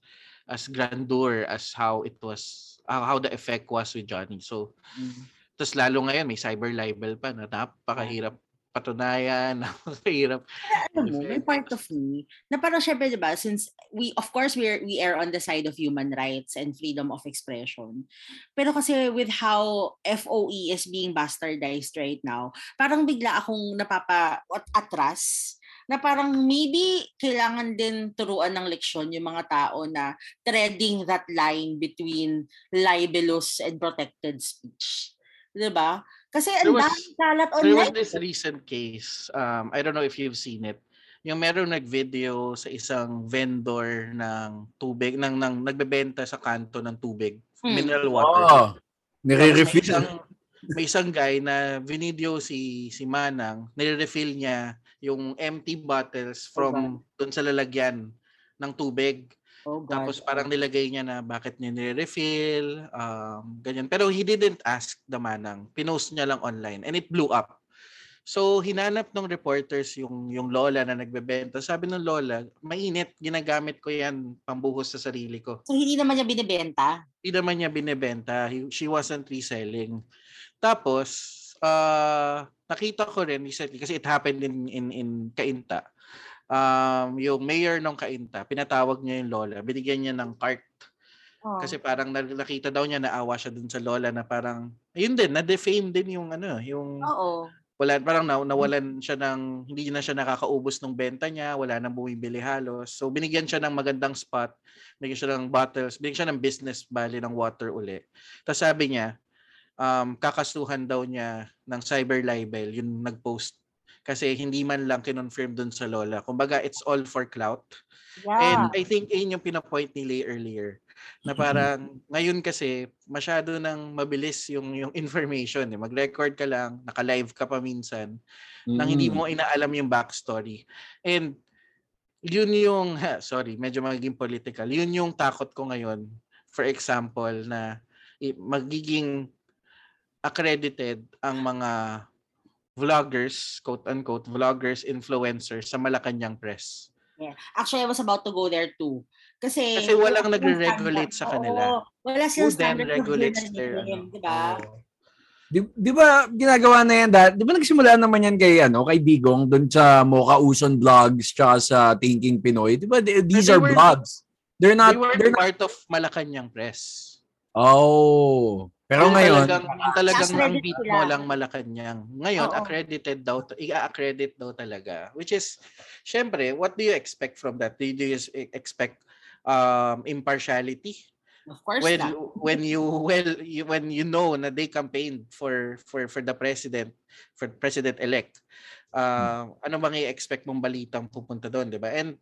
[0.50, 4.39] as grandeur as how it was how, how the effect was with Johnny.
[4.39, 5.24] So Mm.
[5.56, 8.36] tapos lalo ngayon may cyber libel pa na napakahirap
[8.72, 10.48] patunayan, napakahirap.
[10.96, 14.56] alam mo, may part of me na parang syempre, di ba, since we, of course,
[14.56, 18.08] we're, we are on the side of human rights and freedom of expression.
[18.56, 24.72] Pero kasi with how FOE is being bastardized right now, parang bigla akong napapa at-
[24.72, 25.56] atras
[25.92, 31.76] na parang maybe kailangan din turuan ng leksyon yung mga tao na treading that line
[31.76, 35.12] between libelous and protected speech.
[35.52, 36.00] 'Di ba?
[36.32, 37.94] Kasi ang daming kalat There was online.
[37.94, 40.80] this recent case, um, I don't know if you've seen it,
[41.22, 47.38] yung meron nag-video sa isang vendor ng tubig, ng, ng nagbebenta sa kanto ng tubig,
[47.62, 47.78] Hmm.
[47.78, 48.41] mineral water.
[48.41, 48.82] Oh, Tapos
[49.22, 49.86] may nire-refill.
[49.86, 50.06] isang,
[50.74, 57.30] may isang guy na video si si Manang, nire-refill niya yung empty bottles from doon
[57.30, 58.10] sa lalagyan
[58.58, 59.30] ng tubig.
[59.65, 59.93] Oh, God.
[59.93, 63.86] Tapos parang nilagay niya na bakit niya nire-refill, um, ganyan.
[63.86, 65.69] Pero he didn't ask the manang.
[65.78, 67.62] Pinost niya lang online and it blew up.
[68.21, 71.58] So hinanap ng reporters yung yung lola na nagbebenta.
[71.58, 75.62] Sabi ng lola, mainit, ginagamit ko yan pambuhos sa sarili ko.
[75.65, 77.02] So, hindi naman niya binibenta?
[77.17, 78.45] Hindi naman niya binebenta.
[78.45, 80.06] He- She wasn't reselling.
[80.62, 81.10] Tapos,
[81.65, 85.89] uh, nakita ko rin recently, kasi it happened in, in, in Cainta.
[86.52, 89.64] Um, yung mayor ng Cainta, pinatawag niya yung lola.
[89.64, 90.68] Binigyan niya ng cart.
[91.42, 91.58] Oh.
[91.64, 95.32] Kasi parang na- nakita daw niya naawa siya dun sa lola na parang, ayun din,
[95.32, 97.48] na-defame din yung ano, yung Oo.
[97.82, 101.96] wala parang na, nawalan siya ng hindi na siya nakakaubos ng benta niya, wala nang
[101.96, 102.94] bumibili halos.
[102.94, 104.54] So binigyan siya ng magandang spot,
[105.02, 108.04] binigyan siya ng bottles, binigyan siya ng business bali ng water uli.
[108.46, 109.18] Tapos sabi niya,
[109.82, 113.58] um, kakasuhan daw niya ng cyber libel yung nag-post
[114.02, 116.26] kasi hindi man lang kinonfirm dun sa lola.
[116.26, 117.64] Kumbaga, it's all for clout.
[118.28, 118.76] And Yeah.
[118.76, 120.84] I think yun yung pinapoint ni Lay earlier
[121.24, 125.80] na parang ngayon kasi masyado nang mabilis yung yung information eh.
[125.80, 128.20] Mag-record ka lang, naka-live ka pa minsan
[128.68, 129.16] nang hindi Mm.
[129.16, 130.68] mo inaalam yung backstory.
[131.08, 131.40] And
[132.20, 134.68] yun yung ha, sorry, medyo magiging political.
[134.68, 136.12] Yun yung takot ko ngayon.
[136.52, 137.80] For example na
[138.22, 139.32] magiging
[140.22, 141.70] accredited ang mga
[142.74, 146.90] vloggers, quote unquote, vloggers, influencers sa Malacanang press.
[147.20, 147.38] Yeah.
[147.54, 149.06] Actually, I was about to go there too.
[149.38, 151.62] Kasi, Kasi walang nagre-regulate sa kanila.
[151.62, 154.10] Oo, wala Who silang then standard of regulates their ano?
[154.10, 154.38] di ba?
[155.52, 158.98] Di, di ba ginagawa na yan dahil, di ba nagsimula naman yan kay ano, kay
[159.04, 162.80] Digong doon sa Mocha Uson vlogs tsaka sa Thinking Pinoy.
[162.80, 164.24] Di ba th- these they are were- vlogs.
[164.62, 167.18] They're not They were they're not part of Malacanang press.
[167.52, 168.70] Oh.
[168.92, 172.00] Pero Yung ngayon, talagang, yung talagang ang beat mo lang Malacanang.
[172.12, 172.60] Ngayon, Oo.
[172.60, 175.16] accredited daw, to- i-accredit daw talaga.
[175.16, 175.64] Which is,
[176.04, 177.80] syempre, what do you expect from that?
[177.80, 179.08] Do you, do you s- expect
[179.48, 181.00] um, impartiality?
[181.48, 182.14] Of course when not.
[182.38, 186.94] when you well you, when you know na they campaigned for for for the president
[187.34, 188.38] for president elect
[188.92, 192.20] uh, ano bang i-expect mong balitang pupunta doon 'di ba and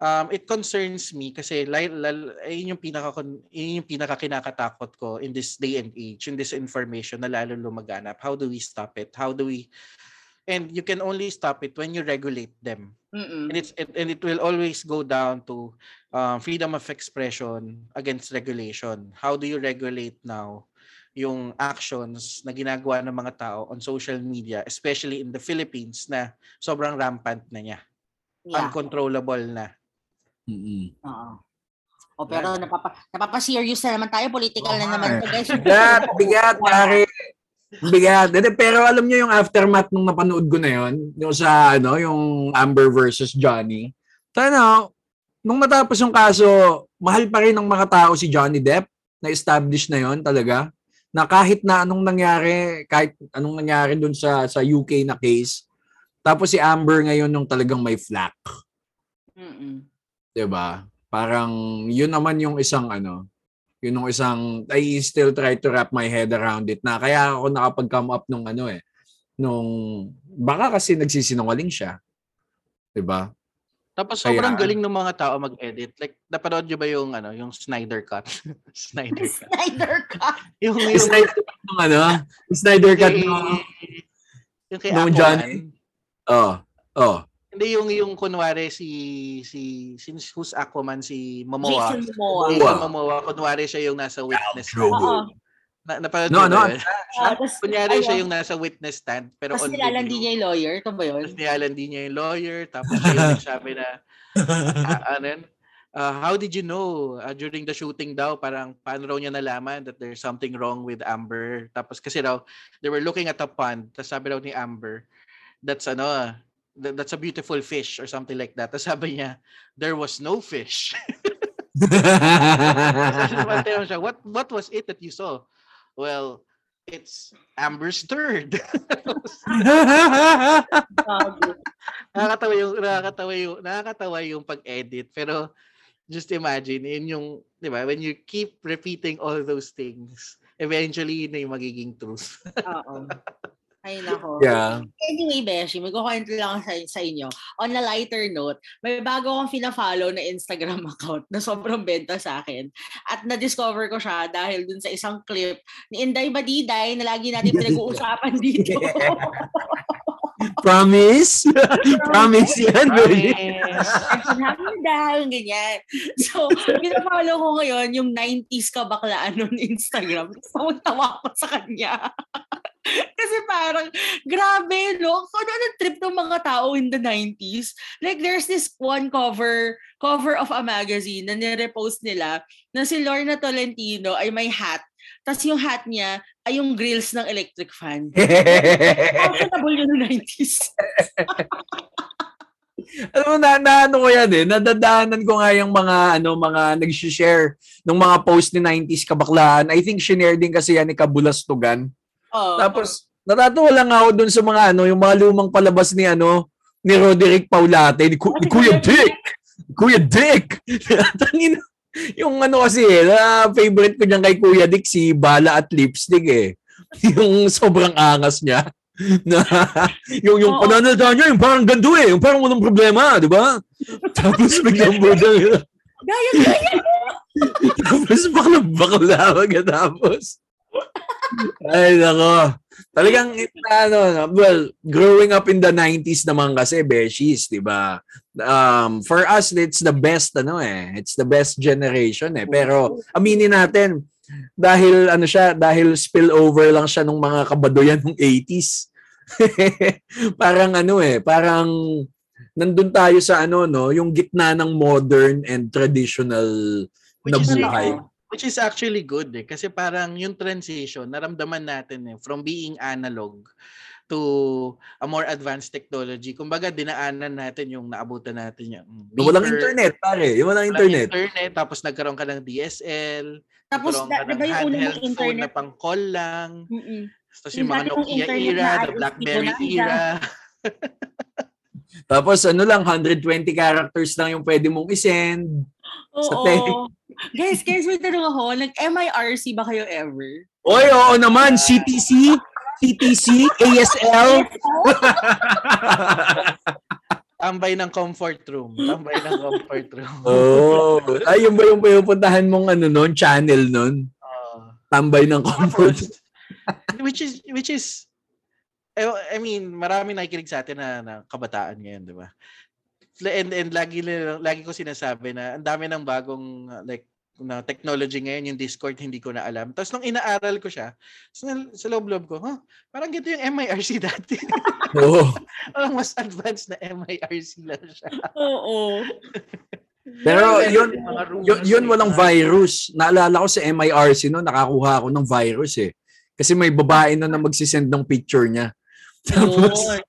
[0.00, 5.08] um, it concerns me kasi lal, lal, ayun yung pinaka yun yung pinaka kinakatakot ko
[5.18, 8.96] in this day and age in this information na lalo lumaganap how do we stop
[9.00, 9.68] it how do we
[10.50, 13.48] and you can only stop it when you regulate them Mm-mm.
[13.48, 15.72] and it's it, and it will always go down to
[16.12, 19.12] um, freedom of expression against regulation.
[19.16, 20.68] How do you regulate now
[21.12, 26.32] yung actions na ginagawa ng mga tao on social media, especially in the Philippines na
[26.56, 27.78] sobrang rampant na niya.
[28.48, 28.66] Yeah.
[28.66, 29.76] Uncontrollable na.
[30.48, 30.96] Mm-mm.
[31.04, 31.32] Oo.
[32.16, 35.48] O pero napapa napapa-serious na naman tayo, political na Oo naman guys.
[35.48, 37.08] bigat, bigat, pare.
[37.88, 38.28] Bigat.
[38.52, 42.92] Pero alam niyo yung aftermath nung napanood ko na yon, yung sa ano, yung Amber
[42.92, 43.96] versus Johnny.
[44.32, 44.88] Sana
[45.40, 46.46] nung natapos yung kaso,
[47.00, 48.88] mahal pa rin ng mga tao si Johnny Depp
[49.20, 50.68] na established na yon talaga.
[51.12, 55.68] Na kahit na anong nangyari, kahit anong nangyari dun sa sa UK na case,
[56.24, 58.32] tapos si Amber ngayon nung talagang may flack,
[59.36, 59.84] Mm-mm.
[60.32, 60.88] 'di ba?
[61.12, 63.28] Parang yun naman yung isang ano,
[63.84, 67.52] yun yung isang I still try to wrap my head around it na kaya ako
[67.52, 68.80] nakapag-come up nung ano eh
[69.36, 69.68] nung
[70.24, 72.00] baka kasi nagsisinungaling siya.
[72.92, 73.28] 'Di ba?
[73.92, 75.92] Tapos Kaya- sobrang galing ng mga tao mag-edit.
[76.00, 78.24] Like napanood niyo ba yung ano, yung Snyder cut?
[78.72, 79.48] Snyder cut.
[79.52, 80.36] Snyder Cut.
[80.64, 82.00] Yung Yung yung Snyder cut nung ano,
[82.48, 83.48] yung Snyder cut nung
[84.72, 85.12] yung kay Aquaman.
[85.12, 85.68] Johnny.
[86.26, 86.52] oh,
[86.96, 87.18] oh.
[87.52, 88.88] Hindi yung yung kunwari si
[89.44, 91.92] si, si who's Aquaman si Momoa.
[91.92, 92.44] Jason Momoa.
[92.48, 92.72] Si Momoa.
[92.80, 94.88] Momoa, kunwari siya yung nasa witness True.
[95.82, 96.62] Na, napanood No, no.
[96.62, 96.82] ba yun?
[97.18, 98.20] Ah, tas- Kunyari siya ayun.
[98.26, 100.20] yung nasa witness stand pero Tapos on nilalandi video.
[100.22, 100.72] niya yung lawyer.
[100.78, 101.20] Ito ba yun?
[101.26, 102.58] Tapos nilalandi niya yung lawyer.
[102.70, 103.86] Tapos siya yung nagsabi na,
[104.86, 105.42] ah, ano yun?
[105.92, 109.84] Ah, how did you know ah, during the shooting daw parang paano raw niya nalaman
[109.84, 112.40] that there's something wrong with Amber tapos kasi raw
[112.80, 115.04] they were looking at a pond tapos sabi raw ni Amber
[115.60, 116.28] that's ano ah,
[116.80, 119.36] that- that's a beautiful fish or something like that tapos sabi niya
[119.76, 120.96] there was no fish
[123.84, 125.44] siya, what what was it that you saw
[125.96, 126.44] well
[126.86, 128.58] it's Amber's third.
[132.12, 135.14] Nakakatawa yung nakakatawa yung nakakatawa yung pag-edit.
[135.14, 135.54] Pero
[136.10, 137.26] just imagine yun yung
[137.62, 142.42] 'di ba when you keep repeating all those things eventually na yung magiging truth.
[142.66, 143.06] Oo.
[143.82, 144.38] Ay, nako.
[144.38, 144.78] yeah.
[145.10, 147.26] Anyway, Beshi, magkukwento lang sa, sa inyo.
[147.58, 152.46] On a lighter note, may bago akong fina-follow na Instagram account na sobrang benta sa
[152.46, 152.70] akin.
[153.10, 155.58] At na-discover ko siya dahil dun sa isang clip
[155.90, 158.78] ni Inday Badiday na lagi natin pinag-uusapan dito.
[160.62, 161.50] Promise?
[162.10, 163.30] Promise yan, baby.
[164.38, 165.78] Hamida, yung ganyan.
[166.18, 170.34] So, pinapalo ko ngayon yung 90s kabaklaan on Instagram.
[170.50, 172.10] So, tawa ko sa kanya.
[173.18, 173.86] Kasi parang,
[174.26, 175.26] grabe, no?
[175.30, 177.74] Kung ano ang trip ng mga tao in the 90s.
[178.02, 182.42] Like, there's this one cover, cover of a magazine na nirepost nila
[182.74, 184.82] na si Lorna Tolentino ay may hat.
[185.22, 188.10] Tapos yung hat niya ay yung grills ng electric fan.
[189.22, 190.54] Comfortable yun ng 90s.
[193.14, 196.62] Alam mo, na, na ano ko yan eh, nadadaanan ko nga yung mga, ano, mga
[196.76, 199.72] nag-share ng mga post ni 90s kabaklaan.
[199.72, 201.88] I think shinare din kasi yan ni Kabulastugan.
[202.32, 202.56] Oh.
[202.56, 206.48] Tapos, natatawa lang ako dun sa mga, ano, yung mga lumang palabas ni, ano,
[206.82, 209.16] ni Roderick Paulate, ni, Ku- ni Kuya Dick!
[209.76, 210.58] Kuya Dick!
[211.20, 211.60] Tangina,
[212.16, 216.26] yung ano kasi eh, na favorite ko dyan kay Kuya Dick, si Bala at Lipstick
[216.26, 216.48] eh.
[217.14, 218.66] yung sobrang angas niya.
[219.28, 219.40] na
[220.20, 220.62] yung yung Oo.
[220.68, 223.56] pananalita niya yung parang gando eh yung parang walang problema di ba
[224.12, 225.64] tapos biglang budang
[226.02, 226.72] Gaya, gaya!
[227.88, 230.36] tapos bakla bakla pagkatapos
[231.72, 232.58] ay nako.
[232.92, 233.32] Talagang
[233.72, 238.00] ano well growing up in the 90s naman kasi beshies di ba?
[238.36, 240.92] Um for us it's the best ano eh.
[240.96, 242.44] It's the best generation eh.
[242.48, 244.04] Pero aminin natin
[244.56, 248.88] dahil ano siya dahil spillover lang siya nung mga kabadoyan ng 80s
[250.42, 251.68] parang ano eh parang
[252.56, 256.48] nandun tayo sa ano no yung gitna ng modern and traditional
[257.26, 257.98] na Which is, buhay
[258.32, 259.44] which is actually good eh.
[259.44, 263.44] Kasi parang yung transition, naramdaman natin eh, from being analog
[264.08, 266.32] to a more advanced technology.
[266.32, 270.80] Kumbaga, dinaanan natin yung naabutan natin yung Yung walang beeper, internet pare yung walang walang
[270.80, 273.26] internet internet, tapos nagkaroon ka ng DSL,
[273.72, 275.40] Tapos, ka diba yung unang internet?
[275.44, 276.68] na pang call lang.
[276.68, 277.08] Mm-mm.
[277.32, 279.96] Tapos Yung yung mga Nokia era, na the Blackberry era.
[282.12, 283.20] tapos ano lang 120
[283.52, 285.64] characters lang yung pwede mong isend
[286.22, 286.62] Sa tech.
[287.32, 288.42] guys, guys, may tanong ako.
[288.56, 290.46] Nag-MIRC ba kayo ever?
[290.62, 292.38] oy oo naman CTC
[292.82, 294.46] TTC ASL
[297.42, 298.78] Tambay ng comfort room.
[298.78, 300.14] Tambay ng comfort room.
[300.30, 304.78] oh ay yung ba yung pupuntahan mong ano noon channel noon Oo.
[304.86, 305.98] tambay ng comfort
[307.04, 308.06] which is which is
[308.92, 312.28] eh, I mean, marami nakikinig sa atin na, na kabataan ngayon, 'di ba?
[313.20, 314.00] And and lagi
[314.40, 317.04] lagi ko sinasabi na ang dami ng bagong uh, like
[317.40, 319.72] na technology ngayon, yung Discord hindi ko na alam.
[319.72, 320.92] Tapos nung inaaral ko siya,
[321.32, 322.60] sa, sa loob-loob ko, huh,
[322.92, 324.36] parang ganito yung MIRC dati.
[325.00, 325.32] Oo.
[325.72, 328.10] parang mas advanced na MIRC lang siya.
[328.36, 329.02] Oo.
[330.26, 330.98] Pero yun,
[331.46, 332.90] yun, yun eh, walang na- virus.
[332.92, 335.90] Naalala ko sa MIRC no, nakakuha ako ng virus eh.
[336.34, 338.74] Kasi may babae no na magsisend ng picture niya.
[339.22, 340.02] Tapos.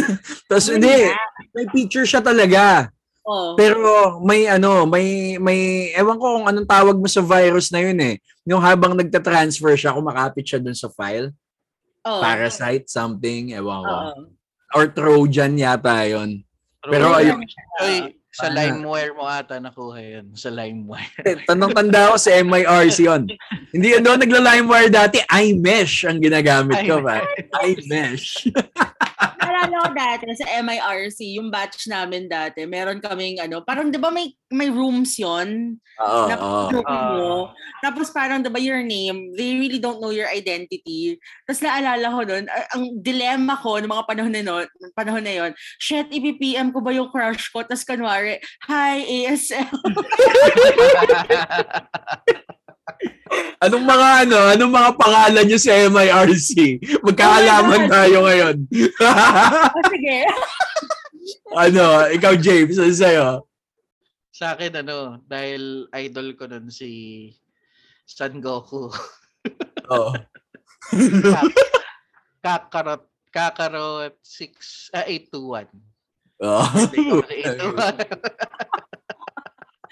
[0.48, 1.10] tapos hindi,
[1.52, 2.90] may picture siya talaga.
[3.26, 3.58] Oh.
[3.58, 7.98] Pero may ano, may may ewan ko kung anong tawag mo sa virus na yun
[7.98, 8.22] eh.
[8.46, 11.34] Yung habang nagta-transfer siya, kumakapit siya dun sa file.
[12.06, 12.22] Oh.
[12.22, 13.94] Parasite, something, ewan ko.
[13.94, 14.20] Oo.
[14.78, 16.46] Or Trojan yata yun.
[16.86, 17.42] Pero Pero ayun,
[17.82, 18.68] Oy, sa Sana.
[18.68, 20.26] LimeWire mo ata nakuha yun.
[20.36, 21.48] Sa LimeWire.
[21.48, 23.22] Tanong-tanda ako sa MIRC yun.
[23.72, 27.00] Hindi yun doon nagla-LimeWire dati, iMesh ang ginagamit ko.
[27.00, 27.24] ba?
[27.64, 28.44] iMesh.
[29.40, 34.10] Naalala ko dati sa MIRC, yung batch namin dati, meron kaming ano, parang 'di ba
[34.12, 36.68] may may rooms 'yon Oo, na Ah.
[37.16, 37.54] mo.
[37.80, 41.16] Tapos parang 'di ba your name, they really don't know your identity.
[41.46, 45.50] Tapos naalala ko noon, ang dilemma ko ng mga panahon na yon, panahon na yon,
[45.78, 47.62] shit, i-PM ko ba yung crush ko?
[47.62, 48.25] Tapos kanwari,
[48.66, 49.66] hi ASL.
[53.64, 56.80] Anong mga ano, anong mga pangalan niyo sa MIRC?
[57.02, 58.56] Magkaalaman tayo ngayon.
[59.74, 60.18] oh, sige.
[61.66, 61.84] ano,
[62.14, 63.46] ikaw James, ano sa'yo?
[64.36, 67.32] sa akin, ano, dahil idol ko nun si
[68.04, 68.92] Son Goku.
[69.96, 70.12] Oo.
[72.44, 75.72] Kakarot, Kakarot 6, ah, 821.
[76.44, 76.60] Oo.
[76.92, 78.76] Ikaw na 821.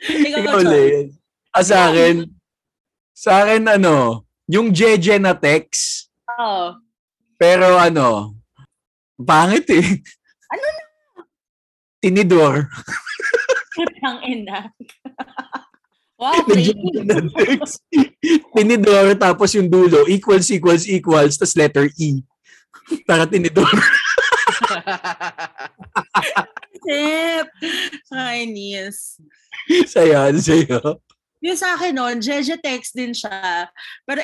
[0.05, 0.69] Ikaw, Ikaw, Chon.
[0.69, 1.07] Len.
[1.55, 2.17] Ah, sa akin,
[3.15, 6.77] sa akin, ano, yung JJ na text, Oo.
[7.39, 8.35] pero ano,
[9.17, 9.87] pangit eh.
[10.51, 10.83] Ano na?
[12.03, 12.69] Tinidor.
[13.75, 14.69] Putang ina.
[16.21, 16.37] wow,
[17.07, 17.81] na text.
[18.53, 22.21] Tinidor, tapos yung dulo, equals, equals, equals, tas letter E.
[23.09, 23.71] Para tinidor.
[26.85, 27.47] Sip.
[28.11, 29.21] Chinese.
[29.89, 30.79] sa'yo, ano sa'yo?
[31.45, 33.69] Yung sa akin noon, Jeje text din siya.
[34.05, 34.21] Pero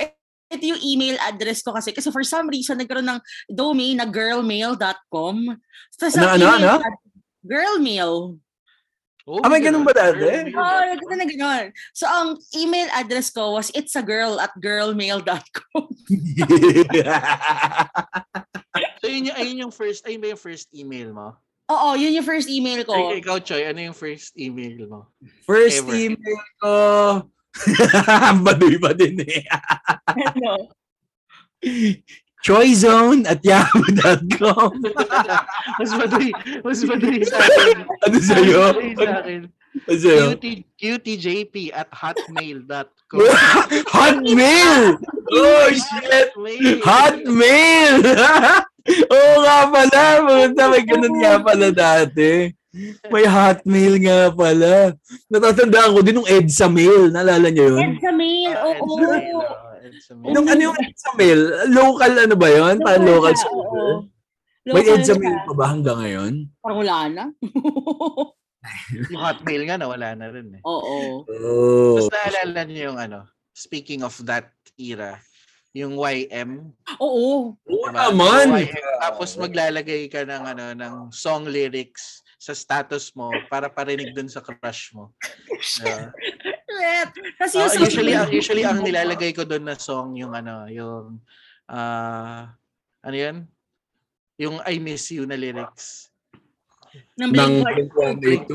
[0.50, 1.92] ito yung email address ko kasi.
[1.94, 5.36] Kasi for some reason, nagkaroon ng domain na girlmail.com.
[5.46, 6.72] Ano, ang ano, email ano?
[6.82, 7.02] ad-
[7.40, 8.36] Girlmail.
[9.30, 10.50] Oh, Ah, may ganun ba dati?
[10.50, 11.66] Oo, oh, nagkita na gano'n.
[11.94, 15.86] So, ang email address ko was it's a girl at girlmail.com.
[19.00, 21.32] So yun yung, ayun yung first, ayun ba yung first email mo?
[21.70, 23.14] Oo, yun yung first email ko.
[23.14, 25.06] Ay, ikaw, Choy, ano yung first email mo?
[25.46, 25.94] First Ever.
[25.94, 26.74] email ko.
[28.46, 29.46] Baduy pa din eh.
[30.10, 30.74] Ano?
[32.42, 34.72] Choyzone at yahoo.com.
[35.78, 36.32] mas madali,
[36.64, 37.76] mas madali sa akin.
[38.08, 38.62] Ano sa'yo?
[38.64, 39.40] Mas madali sa akin.
[39.86, 40.24] Ano sa'yo?
[40.34, 43.22] QT, QTJP at hotmail.com.
[43.94, 44.98] Hotmail!
[45.30, 46.34] Oh, shit!
[46.82, 48.02] Hotmail.
[48.86, 50.00] Oo nga pala.
[50.22, 52.50] Pumunta, may ganun nga pala dati.
[53.10, 54.94] May hotmail nga pala.
[55.26, 57.10] Natatandaan ko din nung EDSA mail.
[57.10, 57.80] Naalala niyo yun?
[57.82, 58.94] Edsa mail, Ah, oo.
[58.94, 59.44] Edsa oh,
[59.80, 60.32] Edsa Mail.
[60.32, 61.40] Nung ano yung EDSA mail?
[61.68, 62.76] Local ano ba yun?
[62.78, 63.58] Parang local siya, server?
[63.58, 63.94] oo.
[64.60, 65.18] May Local EDSA siya.
[65.18, 66.32] mail pa ba hanggang ngayon?
[66.62, 67.24] Parang wala na.
[69.10, 70.62] Yung hotmail nga, nawala na rin eh.
[70.62, 71.24] Oo.
[71.24, 71.96] Oh.
[71.96, 73.24] Tapos naalala niyo yung ano,
[73.56, 75.16] speaking of that era,
[75.70, 76.74] yung YM.
[76.98, 77.54] Oo.
[77.54, 78.10] Oo diba?
[78.10, 78.66] naman.
[78.66, 78.74] YM.
[78.98, 84.42] Tapos maglalagay ka ng ano ng song lyrics sa status mo para parinig dun sa
[84.42, 85.14] crush mo.
[85.60, 86.10] Shit.
[87.36, 91.20] Kasi social usually, ang, usually ang nilalagay ko doon na song yung ano, yung
[91.68, 92.50] ah
[93.04, 93.44] ano yan?
[94.40, 96.08] Yung I miss you na lyrics.
[97.14, 97.92] ng ng Blink-182.
[98.48, 98.52] Blink-182.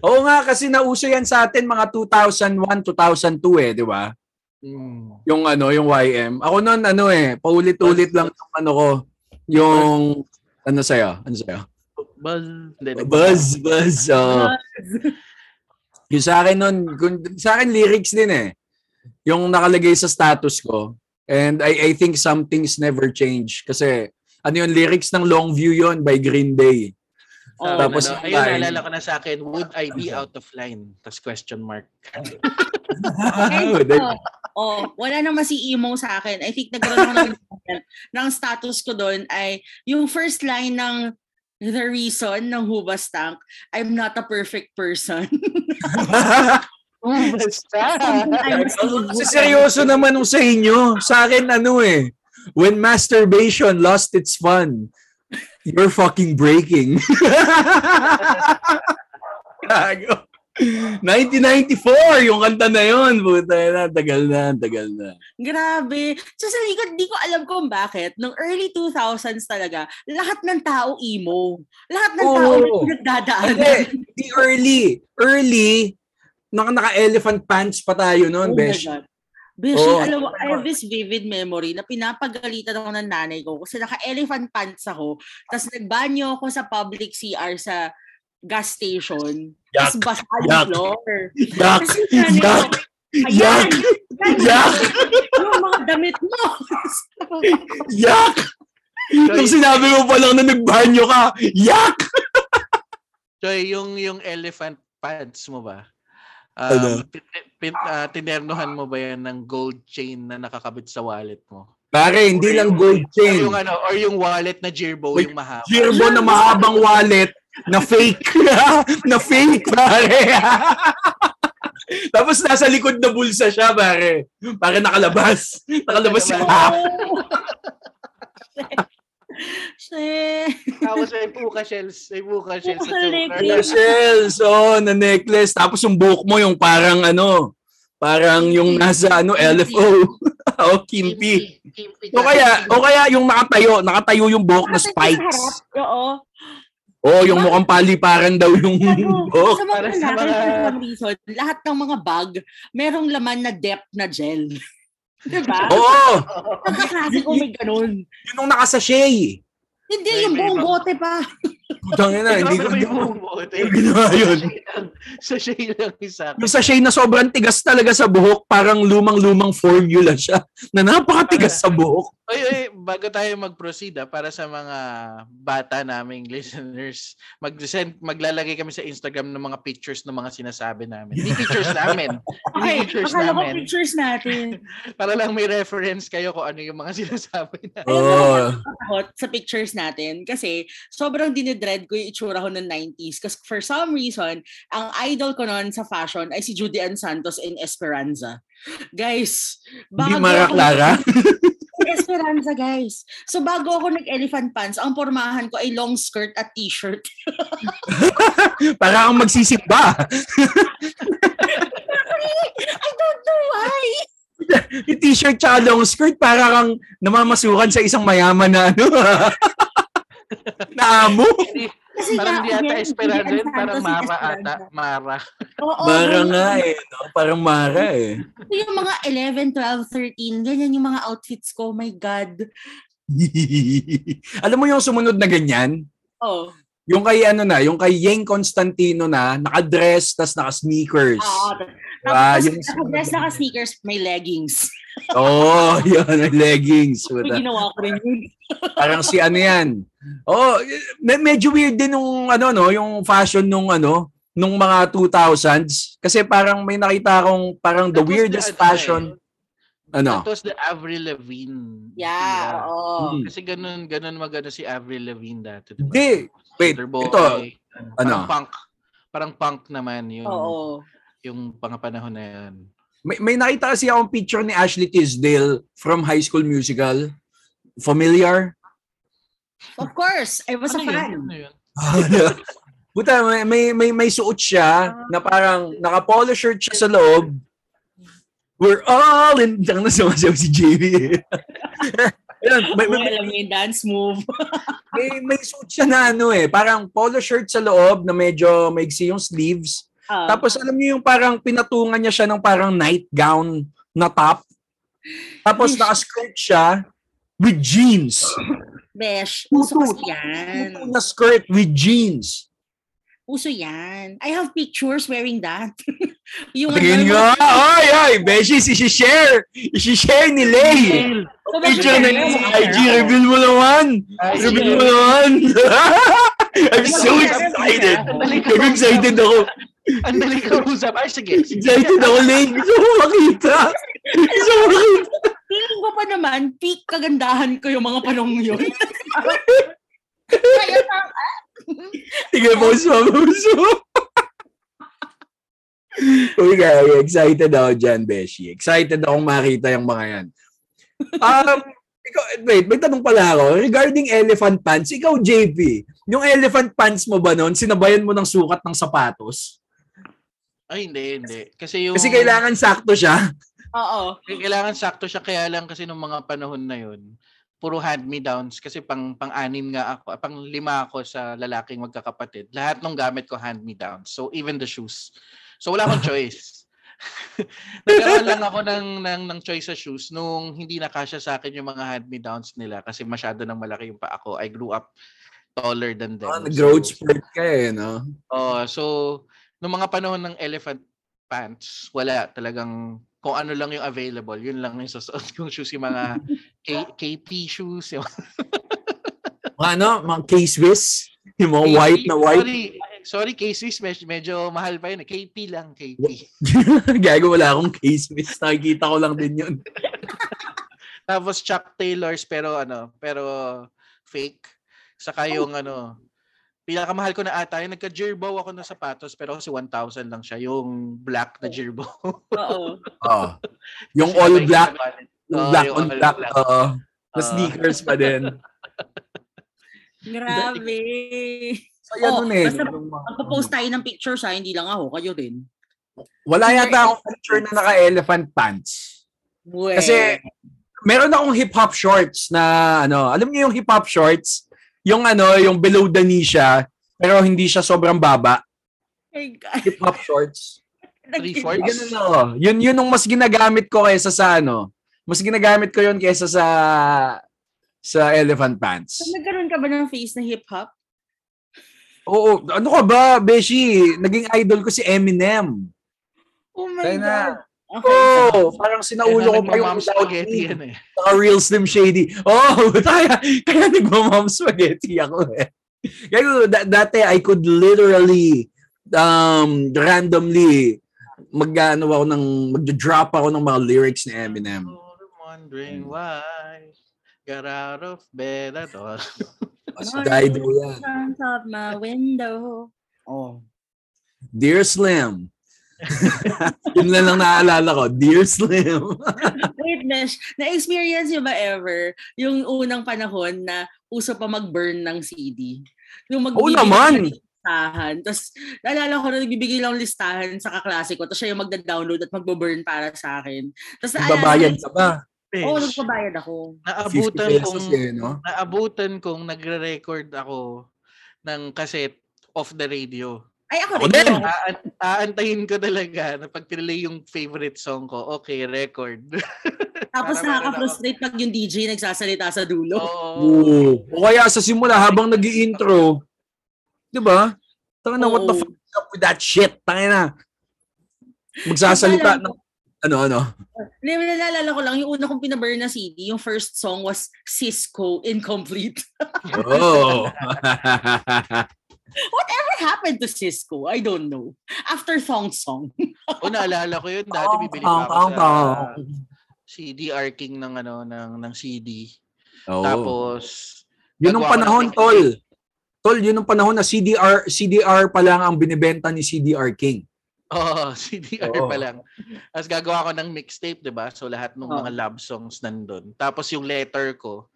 [0.08, 4.08] Oo nga, kasi nauso yan sa atin mga 2001, 2002 eh, di ba?
[4.62, 5.18] Mm.
[5.26, 6.38] Yung ano, yung YM.
[6.38, 8.88] Ako noon ano eh, paulit-ulit lang yung ano ko,
[9.50, 10.00] yung
[10.62, 11.18] ano sa'yo?
[11.26, 11.60] Ano sa'yo?
[12.22, 12.46] Buzz.
[13.10, 13.98] Buzz, buzz.
[14.14, 14.46] oo.
[16.14, 16.76] yung sa akin noon,
[17.34, 18.48] sa akin lyrics din eh.
[19.26, 20.94] Yung nakalagay sa status ko.
[21.26, 24.10] And I I think some things never change kasi
[24.42, 26.94] ano yung lyrics ng Long View yon by Green Day.
[27.60, 27.78] Oo.
[27.78, 30.96] Tapos ano, ayun, naalala ko na sa akin, would I be out of line?
[31.04, 31.90] Tapos question mark.
[33.52, 33.72] Ay,
[34.56, 36.44] oh, wala naman si emo sa akin.
[36.44, 41.16] I think nagkaroon ako ng, ng status ko doon ay yung first line ng
[41.62, 43.38] The Reason ng Hubas Tank,
[43.70, 45.30] I'm not a perfect person.
[47.02, 47.98] Basta.
[49.10, 50.98] Kasi seryoso naman sa inyo.
[50.98, 52.10] Sa akin ano eh.
[52.58, 54.90] When masturbation lost its fun,
[55.64, 56.96] you're fucking breaking.
[59.62, 60.26] Gago.
[61.00, 63.24] 1994, yung kanta na yun.
[63.24, 65.16] Puta na, tagal na, tagal na.
[65.40, 66.20] Grabe.
[66.36, 68.12] So sa likod, di ko alam kung bakit.
[68.20, 71.64] Nung early 2000s talaga, lahat ng tao emo.
[71.88, 72.84] Lahat ng tao Oo.
[72.84, 73.56] nagdadaan.
[73.56, 74.82] Hindi, di early.
[75.16, 75.96] Early,
[76.52, 78.84] naka, naka-elephant pants pa tayo noon, Oh besh.
[79.52, 79.60] God.
[79.60, 80.00] Beshi, Oo.
[80.00, 84.48] alam mo, I have this vivid memory na pinapagalitan ako ng nanay ko kasi naka-elephant
[84.48, 85.20] pants ako.
[85.44, 87.92] Tapos nagbanyo ako sa public CR sa
[88.40, 89.52] gas station.
[89.76, 90.32] Tapos basa yak.
[90.40, 90.96] yung floor.
[91.36, 92.72] Yak, Kasi nanay ko, yak,
[93.12, 93.68] Ayan!
[94.40, 94.72] yak,
[95.36, 96.44] yung mga damit mo.
[98.08, 98.36] yak.
[99.12, 101.96] Nung sinabi mo pa lang na nagbanyo ka, yak!
[103.44, 105.91] Choy, yung, yung elephant pants mo ba?
[106.52, 107.00] Ano?
[107.00, 107.24] Um, pin,
[107.56, 111.64] pin, ah, tinernohan mo ba yan ng gold chain na nakakabit sa wallet mo?
[111.88, 113.48] Pare, hindi lang gold Or chain.
[113.48, 115.64] yung ano, or yung wallet na Jirbo, Wait, yung mahaba.
[115.68, 117.32] Girbo na mahabang wallet
[117.68, 118.20] na fake.
[119.08, 120.20] na fake, pare.
[122.14, 124.28] Tapos nasa likod na bulsa siya, pare.
[124.56, 125.60] Pare nakalabas.
[125.68, 126.76] Nakalabas yung half.
[129.76, 130.50] Shit.
[130.78, 132.06] Tapos may puka shells.
[132.08, 133.10] May puka shells choker.
[133.10, 133.68] necklace.
[133.68, 135.52] Shells, oh, na necklace.
[135.52, 137.52] Tapos yung buhok mo, yung parang ano,
[137.96, 140.06] parang yung nasa ano, LFO.
[140.62, 141.58] o kimpi.
[141.66, 142.06] Kimpi.
[142.12, 145.62] O kaya, o kaya yung nakatayo, nakatayo yung buhok na spikes.
[145.74, 146.22] Oo.
[147.02, 149.58] Oh, yung mukhang paliparan daw yung buhok.
[149.58, 152.30] Sa mga Para sa mga- reason, lahat ng mga bag,
[152.70, 154.46] merong laman na depth na gel.
[155.24, 155.60] Diba?
[155.70, 156.10] Oo,
[156.60, 158.02] Pagkaklase ko may ganun.
[158.02, 159.38] yun yung nakasashay.
[159.86, 161.20] Hindi, May- yung buong bote pa.
[161.80, 164.38] Putang ina, hindi ko, ko, ko ginawa yun.
[165.22, 166.36] Sa shade lang isa.
[166.36, 170.44] Yung sachet na sobrang tigas talaga sa buhok, parang lumang-lumang formula siya
[170.74, 172.12] na napakatigas sa buhok.
[172.32, 174.76] Oy, oy, bago tayo mag-proceed ah, para sa mga
[175.28, 177.12] bata naming listeners,
[177.42, 181.12] mag-send, maglalagay kami sa Instagram ng mga pictures ng mga sinasabi namin.
[181.18, 182.16] Hindi pictures namin.
[182.16, 183.54] Hindi Okay, pictures akala ko namin.
[183.60, 184.44] pictures natin.
[185.00, 190.24] Para lang may reference kayo kung ano yung mga sinasabi kung nakakatakot sa pictures natin
[190.24, 194.42] kasi sobrang dinidread ko yung itsura ko ng 90s kasi for some reason,
[194.74, 198.42] ang idol ko noon sa fashion ay si Judy Ann Santos in Esperanza.
[198.90, 200.90] Guys, bago Mara ako- Clara.
[201.82, 203.02] Esperanza, guys.
[203.26, 207.02] So bago ako nag-elephant pants, ang pormahan ko ay long skirt at t-shirt.
[208.82, 209.94] Para kang magsisimba.
[212.62, 213.82] I don't know why.
[214.90, 218.86] yung t-shirt tsaka long skirt, para kang namamasukan sa isang mayaman na ano.
[220.76, 221.26] na amo.
[221.92, 224.54] Kasi Parang hindi ata Julian yun, parang Mara ata.
[224.72, 225.18] Mara.
[225.60, 226.74] Oo, Mara nga eh.
[226.74, 226.98] No?
[227.12, 228.16] Parang Mara eh.
[228.24, 228.94] Ito yung mga
[229.52, 231.70] 11, 12, 13, ganyan yung mga outfits ko.
[231.70, 232.48] Oh my God.
[234.44, 235.84] Alam mo yung sumunod na ganyan?
[236.18, 236.48] Oh.
[236.88, 241.22] Yung kay ano na, yung kay Yeng Constantino na, naka-dress, tas naka-sneakers.
[241.22, 241.54] Ah,
[242.02, 244.66] Ah, tapos, yung- nakadress naka sneakers, may leggings.
[245.16, 247.06] Oo, oh, yun, may leggings.
[247.08, 248.26] Uy, ginawa ko rin yun.
[248.78, 249.86] Parang si ano yan.
[250.26, 250.58] Oh,
[250.98, 256.20] me- medyo weird din nung ano no, yung fashion nung ano, nung mga 2000s kasi
[256.22, 259.02] parang may nakita akong parang the That weirdest the ano fashion.
[259.92, 260.24] Ano?
[260.24, 261.92] That was the Avril Lavigne.
[261.94, 262.64] Yeah, era.
[262.64, 262.96] oo.
[263.12, 263.24] Hmm.
[263.28, 265.76] Kasi ganun, ganun magano si Avril Lavigne dati.
[265.76, 265.84] diba?
[265.84, 266.32] Hindi.
[266.56, 267.24] Wait, Waterboy, ito.
[267.68, 268.16] Parang Ano?
[268.24, 268.50] punk.
[269.12, 270.80] Parang punk naman yung, Oo.
[271.22, 272.52] Yung pangapanahon na yan.
[273.02, 277.10] May, may nakita kasi akong picture ni Ashley Tisdale from High School Musical.
[277.78, 278.54] Familiar?
[279.78, 280.92] Of course, I was a Ano yun?
[280.92, 281.10] fan.
[281.78, 282.36] Ano yun?
[282.92, 287.32] Buta, may, may, may, may suot siya na parang naka-polo shirt siya sa loob.
[288.60, 289.58] We're all in...
[289.64, 290.82] Diyan na sumasayaw si JV.
[292.42, 294.18] Ayun, may, may, Kung alam yung dance move.
[294.92, 299.08] may, may suit siya na ano eh, parang polo shirt sa loob na medyo maigsi
[299.14, 299.86] yung sleeves.
[300.12, 303.64] Ah, Tapos alam niyo yung parang pinatungan niya siya ng parang nightgown
[303.96, 304.44] na top.
[305.40, 306.84] Tapos naka-skirt siya
[307.40, 308.20] with jeans.
[308.92, 310.04] besh, uso Tutu.
[310.04, 310.68] kasi yan.
[310.76, 312.52] Tutu na skirt with jeans.
[313.24, 314.20] Uso yan.
[314.20, 315.72] I have pictures wearing that.
[316.52, 319.48] yung Tingin ano, nga, ay, ay, Beshi, isi-share.
[319.56, 320.82] Isi-share ni Lay.
[321.64, 324.04] Picture na yun sa IG, reveal mo naman.
[324.36, 325.28] Reveal mo naman.
[326.76, 327.96] I'm so excited.
[328.44, 329.48] I'm excited ako.
[329.82, 330.94] Ang dali ka usap.
[330.94, 331.42] Ay, sige.
[331.48, 331.58] sige.
[331.58, 332.44] Excited ako, Lay.
[332.54, 333.56] Gusto mo makita.
[334.14, 335.16] Gusto mo makita.
[335.52, 338.62] feeling ko pa naman, peak kagandahan ko yung mga panong yun.
[340.32, 341.36] Kaya parang, ah,
[342.32, 343.68] Sige, pause mo, pause mo.
[346.40, 348.48] Uy, kaya excited ako dyan, Beshi.
[348.48, 350.26] Excited akong makita yung mga yan.
[351.20, 351.58] Um,
[352.02, 353.60] ikaw, wait, may tanong pala ako.
[353.60, 358.64] Regarding elephant pants, ikaw, JP, yung elephant pants mo ba noon, sinabayan mo ng sukat
[358.64, 359.61] ng sapatos?
[360.72, 361.40] Ay, hindi, hindi.
[361.60, 361.96] Kasi yung...
[362.00, 363.28] Kasi kailangan sakto siya.
[363.76, 364.16] oo.
[364.24, 365.20] Kailangan sakto siya.
[365.20, 367.12] Kaya lang kasi nung mga panahon na yun,
[367.60, 368.56] puro hand-me-downs.
[368.56, 372.48] Kasi pang, pang-anim nga ako, pang lima ako sa lalaking magkakapatid.
[372.56, 374.08] Lahat ng gamit ko hand-me-downs.
[374.08, 375.12] So, even the shoes.
[375.60, 376.64] So, wala akong choice.
[377.86, 381.68] Nagkaroon lang ako ng, ng, ng choice sa shoes nung hindi nakasya sa akin yung
[381.68, 384.40] mga hand-me-downs nila kasi masyado nang malaki yung pa ako.
[384.40, 384.94] I grew up
[385.52, 386.30] taller than them.
[386.32, 388.00] Oh, So- spurt ka eh, no?
[388.32, 388.82] Oh, so
[389.62, 390.82] nung mga panahon ng elephant
[391.30, 395.86] pants, wala talagang kung ano lang yung available, yun lang yung susuot kong shoes, yung
[395.86, 396.18] mga
[396.66, 398.02] K- KP shoes, yung
[399.62, 401.06] Mga ano, mga K-Swiss,
[401.38, 402.42] yung mga KP white na white.
[402.42, 402.62] Sorry,
[403.06, 405.06] sorry K-Swiss, medyo, medyo mahal pa yun.
[405.06, 405.06] eh.
[405.06, 406.02] KP lang, KP.
[407.04, 408.42] Gago, wala akong K-Swiss.
[408.42, 409.54] Nakikita ko lang din yun.
[411.06, 413.22] Tapos Chuck Taylors, pero ano, pero
[414.10, 414.42] fake.
[414.98, 415.94] Saka yung ano,
[416.62, 420.94] pinakamahal ko na ata, yung nagka-Jerbow ako ng sapatos, pero kasi 1,000 lang siya, yung
[421.02, 421.88] black na Jerbow.
[422.06, 422.78] Oo.
[423.02, 423.28] Oh.
[423.98, 424.74] Yung all black,
[425.30, 426.16] yung black on black.
[426.18, 426.32] black.
[426.38, 426.60] Oo.
[427.12, 428.30] Na sneakers pa din.
[430.12, 430.78] Grabe.
[431.82, 432.46] So, yan Oh, eh.
[432.50, 435.46] basta Magpo-post tayo ng pictures ha, hindi lang ako, kayo din.
[436.26, 439.04] Wala yata akong picture na naka-elephant pants.
[439.46, 440.18] Kasi
[440.86, 442.42] meron akong hip-hop shorts na
[442.86, 444.46] ano, alam niyo yung hip-hop shorts?
[444.82, 446.66] Yung ano, yung below the knee siya,
[446.98, 448.42] pero hindi siya sobrang baba.
[449.14, 449.60] my God.
[449.62, 450.62] Hip-hop shorts.
[451.12, 451.66] Three Yung fourths.
[451.66, 452.18] Ganun ako.
[452.38, 454.70] Yun, yun yung mas ginagamit ko kaysa sa ano.
[455.02, 456.46] Mas ginagamit ko yun kaysa sa
[457.82, 459.02] sa elephant pants.
[459.02, 460.70] So, nagkaroon ka ba ng face na hip-hop?
[462.06, 463.94] Oo, ano ka ba, Beshi?
[463.98, 465.70] Naging idol ko si Eminem.
[466.54, 467.16] Oh my Kaya na.
[467.72, 467.88] Okay.
[467.88, 470.74] Oo, parang sinaulo ko pa yung spaghetti yan eh.
[470.92, 472.12] Saka Real Slim Shady.
[472.28, 473.16] Oh, kaya,
[473.48, 475.48] kaya nagmamam spaghetti ako eh.
[476.12, 478.52] Kaya da- dati I could literally
[478.92, 480.84] um randomly
[481.32, 482.24] mag-ano ako ng
[482.60, 484.68] mag-drop ako ng mga lyrics ni Eminem.
[484.68, 484.76] I'm
[485.24, 486.20] wondering why
[487.24, 489.00] got out of bed at all.
[489.72, 491.16] Mas Dido yan.
[491.16, 492.68] of my window.
[493.08, 493.40] Oh.
[494.28, 495.31] Dear Slim,
[496.78, 497.84] Yun lang lang naaalala ko.
[497.90, 498.82] Dear Slim.
[499.60, 505.62] Wait, Mesh, na-experience nyo ba ever yung unang panahon na uso pa mag-burn ng CD?
[506.08, 506.92] Yung Oo magbibigay naman.
[506.94, 507.94] ng listahan.
[508.06, 508.22] Tapos,
[508.62, 511.04] naalala ko na nagbibigay lang ng listahan sa kaklase ko.
[511.04, 513.50] Tapos siya yung magda-download at magbo-burn para sa akin.
[513.82, 514.88] Tapos, naalala Babayad ka ba?
[515.32, 516.34] Oo, Besh, nagpabayad ako.
[516.60, 518.10] 50 naabutan kong eh, no?
[518.20, 520.68] naabutan kong nagre-record ako
[521.24, 521.96] ng cassette
[522.36, 523.16] off the radio.
[523.52, 523.92] Ay, ako Ako rin.
[523.92, 524.08] din.
[524.16, 529.04] Aan- aantayin ko talaga na pag tinilay yung favorite song ko, okay, record.
[529.94, 532.80] Tapos nakaka-frustrate pag yung DJ nagsasalita sa dulo.
[532.80, 533.12] Oo.
[533.20, 533.70] Oo.
[533.92, 536.00] O kaya sa simula, habang nag intro
[536.92, 537.32] di ba?
[537.80, 539.56] Tanga na, what the fuck is up with that shit?
[539.64, 540.02] Tanga na.
[541.48, 542.36] Magsasalita ng,
[542.84, 543.20] ano, ano.
[543.80, 548.04] Hindi, nalala ko lang, yung una kong pinaburn na CD, yung first song was Cisco
[548.04, 548.84] Incomplete.
[549.46, 550.10] Oh.
[551.92, 553.66] Whatever happened to Cisco?
[553.68, 554.32] I don't know.
[554.68, 555.70] After Thong Song.
[556.22, 558.28] O naalala ko yun, dati bibili pa ako sa
[559.44, 561.92] CDR King ng ano ng ng CD.
[562.48, 562.64] Oo.
[562.64, 563.22] Tapos
[564.02, 564.80] Yun ang ng panahon, mixtape.
[564.80, 565.00] tol.
[565.82, 569.84] Tol, yun ang panahon na CDR CDR pa lang ang binibenta ni CDR King.
[570.32, 571.46] oh, CDR Oo.
[571.46, 571.76] pa lang.
[572.32, 573.92] Tapos gagawa ko ng mixtape, 'di ba?
[573.92, 574.58] So lahat ng Oo.
[574.64, 575.92] mga love songs nandun.
[576.00, 577.28] Tapos yung letter ko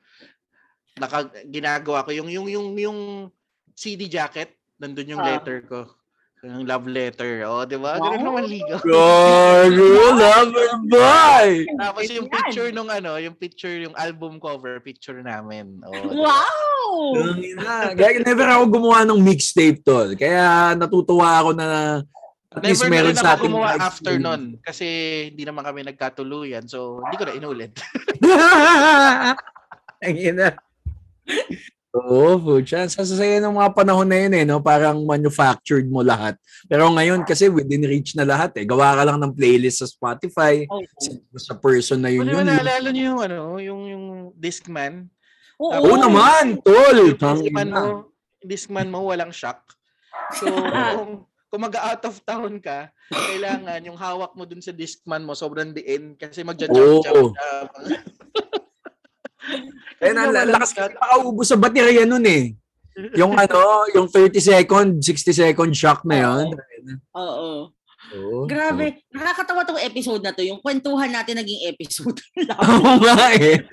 [0.96, 3.00] naka ginagawa ko yung yung yung yung
[3.76, 5.36] CD jacket, nandun yung Ah.
[5.36, 5.84] letter ko.
[6.44, 7.42] Yung love letter.
[7.48, 7.98] Oh, 'di ba?
[7.98, 8.12] Wow.
[8.12, 8.78] Ganun naman ligaw.
[8.78, 9.88] Gago,
[10.20, 11.48] lover boy!
[11.74, 15.80] Tapos yung picture nung ano, yung picture, yung album cover picture namin.
[15.82, 15.96] Oh?
[16.12, 17.18] Wow!
[17.18, 17.90] Tangina.
[17.98, 20.12] Gaya, never ako gumawa ng mixtape, tol.
[20.14, 21.66] Kaya natutuwa ako na
[22.56, 24.42] at least Never na meron sa ako ating gumawa after nun.
[24.62, 24.86] Kasi
[25.32, 26.64] hindi naman kami nagkatuluyan.
[26.70, 27.72] So, hindi ko na inulit.
[30.04, 30.48] Ang ina.
[31.96, 32.92] Oo, food chance.
[32.92, 34.60] Sasaya ng mga panahon na yun eh, no?
[34.60, 36.36] Parang manufactured mo lahat.
[36.68, 38.68] Pero ngayon kasi within reach na lahat eh.
[38.68, 42.44] Gawa ka lang ng playlist sa Spotify, Oh, sa, sa person na yun Ano yun.
[42.44, 45.08] naalala niyo yung ano, yung yung Discman?
[45.56, 45.72] Oo.
[45.72, 47.16] Oo naman, tol.
[47.16, 47.82] Discman mo,
[48.44, 49.64] Discman mo walang shock.
[50.36, 50.44] So,
[51.00, 55.72] kung, kung mag-out of town ka, kailangan yung hawak mo dun sa Discman mo sobrang
[55.72, 57.50] diin kasi magja-jump-jump ka.
[59.96, 62.52] Eh, na, lakas ka paubos sa baterya nun eh.
[63.16, 66.52] Yung ano, yung 30 second, 60 second shock na yun.
[67.16, 67.72] Oo.
[68.12, 68.44] Oo.
[68.44, 69.00] Grabe.
[69.08, 70.44] Nakakatawa tong episode na to.
[70.44, 72.20] Yung kwentuhan natin naging episode.
[72.60, 73.64] Oo nga eh.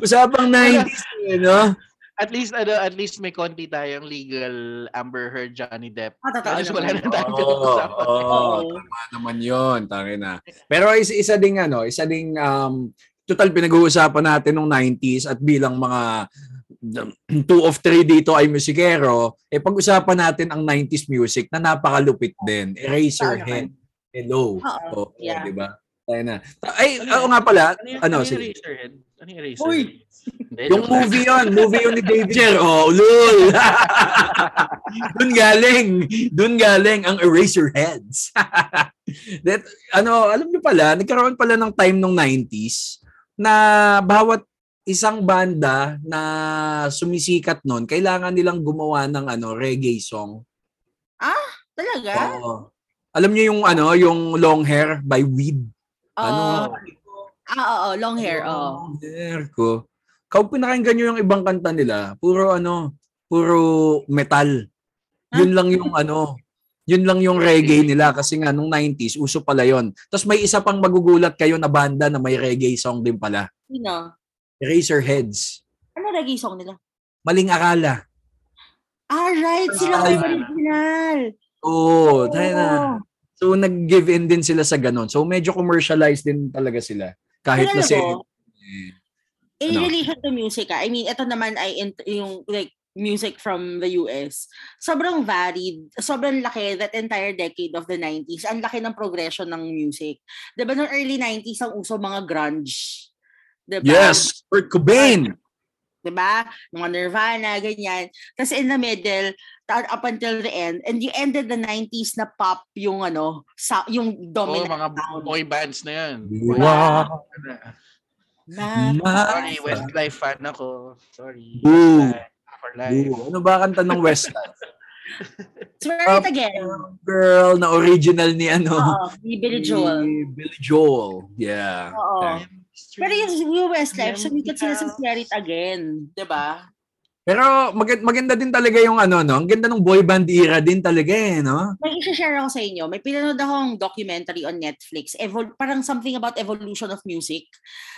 [0.00, 1.74] Usapang 90s eh, no?
[2.20, 6.20] At least ano, at least may konti tayong legal Amber Heard Johnny Depp.
[6.20, 7.00] Ah, totoo least wala naman.
[7.00, 8.04] na tayong Oo, pinag-usapan.
[8.04, 8.58] oo, Oo.
[8.76, 9.80] tama naman yun.
[9.88, 10.34] Tangin na.
[10.68, 12.92] Pero isa, isa ding ano, isa ding um,
[13.30, 16.26] total pinag-uusapan natin nung 90s at bilang mga
[16.98, 17.10] um,
[17.46, 22.74] two of three dito ay musikero, eh pag-usapan natin ang 90s music na napakalupit din.
[22.74, 23.70] Eraserhead.
[24.10, 24.58] Hello.
[24.58, 25.46] Oo, Oo, yeah.
[25.46, 25.70] di ba?
[26.02, 26.42] Tayo na.
[26.74, 27.78] Ay, oo nga pala.
[27.78, 28.50] Ano yung, Ano, ano yung sige.
[28.50, 28.92] Eraserhead?
[28.98, 29.70] Ano yung Eraserhead?
[29.70, 29.80] Uy!
[30.20, 32.54] Hindi, Yung movie yon, movie yun ni David Jer.
[32.58, 33.54] Oh, lul.
[35.16, 35.88] Doon galing.
[36.34, 38.34] Doon galing ang Eraserheads.
[39.46, 39.62] That,
[39.94, 42.99] ano, alam niyo pala, nagkaroon pala ng time nung 90s
[43.40, 43.54] na
[44.04, 44.44] bawat
[44.84, 46.20] isang banda na
[46.92, 50.44] sumisikat noon, kailangan nilang gumawa ng ano, reggae song.
[51.80, 52.12] Talaga?
[52.36, 52.68] Oo.
[53.16, 55.64] Alam niyo yung ano, yung Long Hair by Weed?
[56.20, 56.24] Oo.
[56.28, 56.44] Ano?
[57.50, 58.46] Ah, oo, long hair.
[58.46, 58.94] Oo.
[58.94, 59.88] Long hair ko.
[60.30, 62.94] Kung pinakinggan nyo yung ibang kanta nila, puro ano,
[63.26, 63.58] puro
[64.06, 64.70] metal.
[65.34, 66.38] Yun lang yung ano,
[66.88, 69.92] yun lang yung reggae nila kasi nga nung 90s, uso pala yon.
[70.08, 73.48] Tapos may isa pang magugulat kayo na banda na may reggae song din pala.
[73.68, 74.16] Sino?
[74.58, 75.64] Eraserheads.
[75.94, 76.76] Ano reggae song nila?
[77.22, 78.04] Maling akala.
[79.10, 79.72] Ah, right.
[79.74, 80.14] Sila Ay.
[80.14, 81.18] yung original.
[81.66, 82.66] Oo, tayo na.
[83.36, 85.08] So nag-give in din sila sa ganun.
[85.08, 87.12] So medyo commercialized din talaga sila.
[87.40, 88.24] Kahit Pero na si mo,
[89.60, 89.84] In Ano?
[89.84, 93.94] relation to music, ah, I mean, ito naman ay in- yung like music from the
[94.02, 94.50] US.
[94.82, 98.46] Sobrang varied, sobrang laki that entire decade of the 90s.
[98.46, 100.18] Ang laki ng progression ng music.
[100.54, 103.08] 'Di ba noong early 90s ang uso mga grunge.
[103.66, 103.86] 'Di ba?
[103.86, 105.38] Yes, Kurt Cobain.
[106.02, 106.48] 'di ba?
[106.74, 108.10] Mga Nirvana, ganyan.
[108.34, 109.36] Tapos in the middle,
[109.70, 114.32] up until the end, and you ended the 90s na pop yung ano, sa, yung
[114.34, 115.22] dominant mga sound.
[115.22, 116.16] boy bands na yan.
[116.26, 117.22] Wow.
[118.50, 118.98] Na-
[119.30, 120.98] Sorry, Westlife fan ako.
[121.14, 121.62] Sorry.
[121.62, 122.10] Boo.
[122.10, 122.39] Westlife
[122.70, 123.10] For life.
[123.10, 124.58] Ooh, ano ba kanta ng Westlife?
[125.82, 126.64] Swear it again.
[127.04, 128.78] Girl na original ni ano?
[128.78, 130.06] Oo, ni Billy Joel.
[130.06, 131.28] Ni Billy Joel.
[131.40, 131.92] Yeah.
[131.96, 132.40] Oo.
[132.96, 136.08] Pero yung, yung Westlife, sumikat sila sa Swear It Again.
[136.14, 136.68] 'di ba?
[137.20, 139.36] Pero mag- maganda din talaga yung ano, no?
[139.36, 141.76] Ang ganda ng boy band era din talaga eh, no?
[141.76, 142.88] May isa-share ako sa inyo.
[142.88, 145.12] May pinanood akong documentary on Netflix.
[145.20, 147.44] Evol- parang something about evolution of music.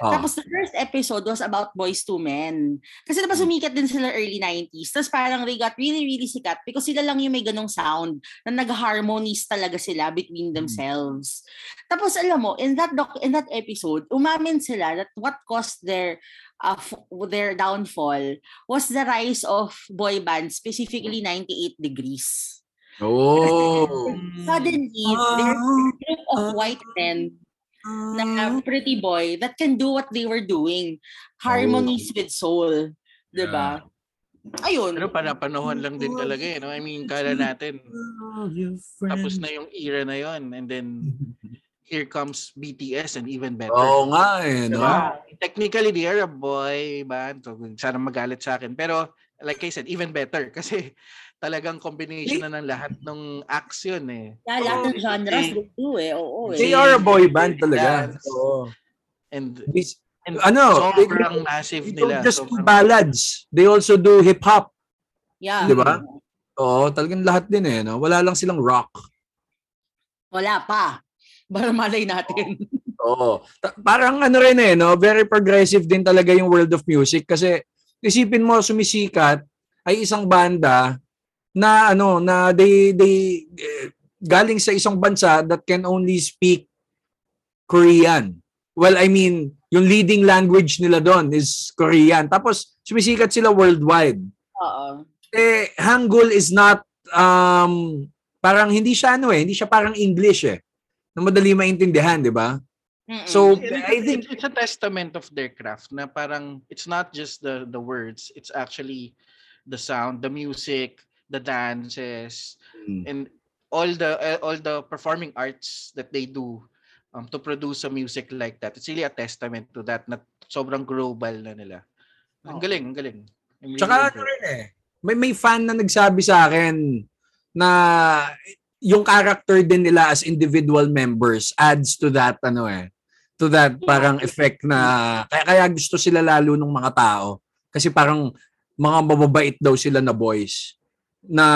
[0.03, 0.11] Oh.
[0.11, 2.83] Tapos the first episode was about Boys to Men.
[3.07, 4.91] Kasi diba sumikat din sila early 90s.
[4.91, 8.51] Tapos parang they got really, really sikat because sila lang yung may ganong sound na
[8.51, 11.47] nag-harmonies talaga sila between themselves.
[11.87, 16.18] Tapos alam mo, in that doc- in that episode, umamin sila that what caused their
[16.62, 16.94] uh, f-
[17.28, 18.38] their downfall
[18.70, 22.62] was the rise of boy bands, specifically 98 Degrees.
[23.02, 24.14] Oh.
[24.46, 27.42] Suddenly, there's a group of white men
[28.14, 31.02] na pretty boy that can do what they were doing.
[31.42, 32.94] Harmonies with soul.
[33.34, 33.82] Diba?
[34.66, 34.98] Ayun.
[34.98, 36.58] Pero para panahon lang din talaga eh.
[36.58, 36.70] No?
[36.70, 37.82] I mean, kala natin,
[38.98, 40.86] tapos na yung era na yon and then
[41.93, 43.76] here comes BTS and even better.
[43.76, 44.80] Oo nga eh, no?
[44.80, 44.97] Diba?
[45.36, 47.45] Technically, they are a boy band.
[47.45, 48.72] So, sana magalit sa akin.
[48.72, 49.12] Pero,
[49.45, 50.49] like I said, even better.
[50.57, 50.97] Kasi
[51.36, 54.32] talagang combination na ng lahat ng acts yun eh.
[54.49, 56.16] Yeah, lahat ng genres they do eh.
[56.16, 56.80] Oo They eh.
[56.80, 58.09] are a boy band talaga.
[58.09, 58.24] Dance.
[58.32, 58.72] Oo.
[59.28, 62.24] And, This- and ano, they, sobrang massive they nila.
[62.24, 63.45] just do Sobrang- ballads.
[63.53, 64.72] They also do hip-hop.
[65.43, 65.68] Yeah.
[65.68, 66.01] Di ba?
[66.57, 68.01] Oo, talagang lahat din eh, no?
[68.01, 68.88] Wala lang silang rock.
[70.32, 71.03] Wala pa.
[71.53, 72.57] Para malay natin.
[73.03, 73.44] Oo.
[73.61, 74.96] Ta- parang ano rin eh, no?
[74.96, 77.61] Very progressive din talaga yung world of music kasi
[78.03, 79.44] isipin mo sumisikat
[79.84, 80.96] ay isang banda
[81.53, 83.92] na ano na they they eh,
[84.22, 86.70] galing sa isang bansa that can only speak
[87.66, 88.38] Korean.
[88.72, 92.28] Well, I mean, yung leading language nila doon is Korean.
[92.28, 94.20] Tapos sumisikat sila worldwide.
[94.62, 95.05] Oo.
[95.32, 98.05] Eh Hangul is not um
[98.40, 100.61] parang hindi siya ano eh, hindi siya parang English eh.
[101.12, 102.60] Na madali maintindihan, 'di ba?
[103.10, 103.26] Mm-mm.
[103.26, 107.66] So, I think it's a testament of their craft na parang it's not just the
[107.68, 109.18] the words, it's actually
[109.66, 113.02] the sound, the music, the dances, Mm.
[113.06, 113.20] and
[113.70, 116.66] all the uh, all the performing arts that they do
[117.14, 118.74] um, to produce a music like that.
[118.74, 120.18] It's really a testament to that na
[120.50, 121.86] sobrang global na nila.
[122.42, 123.18] Ang galing, ang galing.
[123.62, 124.62] I'm really Tsaka ano rin eh,
[124.98, 127.06] may, may fan na nagsabi sa akin
[127.54, 127.68] na
[128.83, 132.91] yung character din nila as individual members adds to that ano eh
[133.39, 137.39] to that parang effect na kaya, kaya gusto sila lalo ng mga tao
[137.70, 138.35] kasi parang
[138.74, 140.74] mga mababait daw sila na boys
[141.22, 141.47] na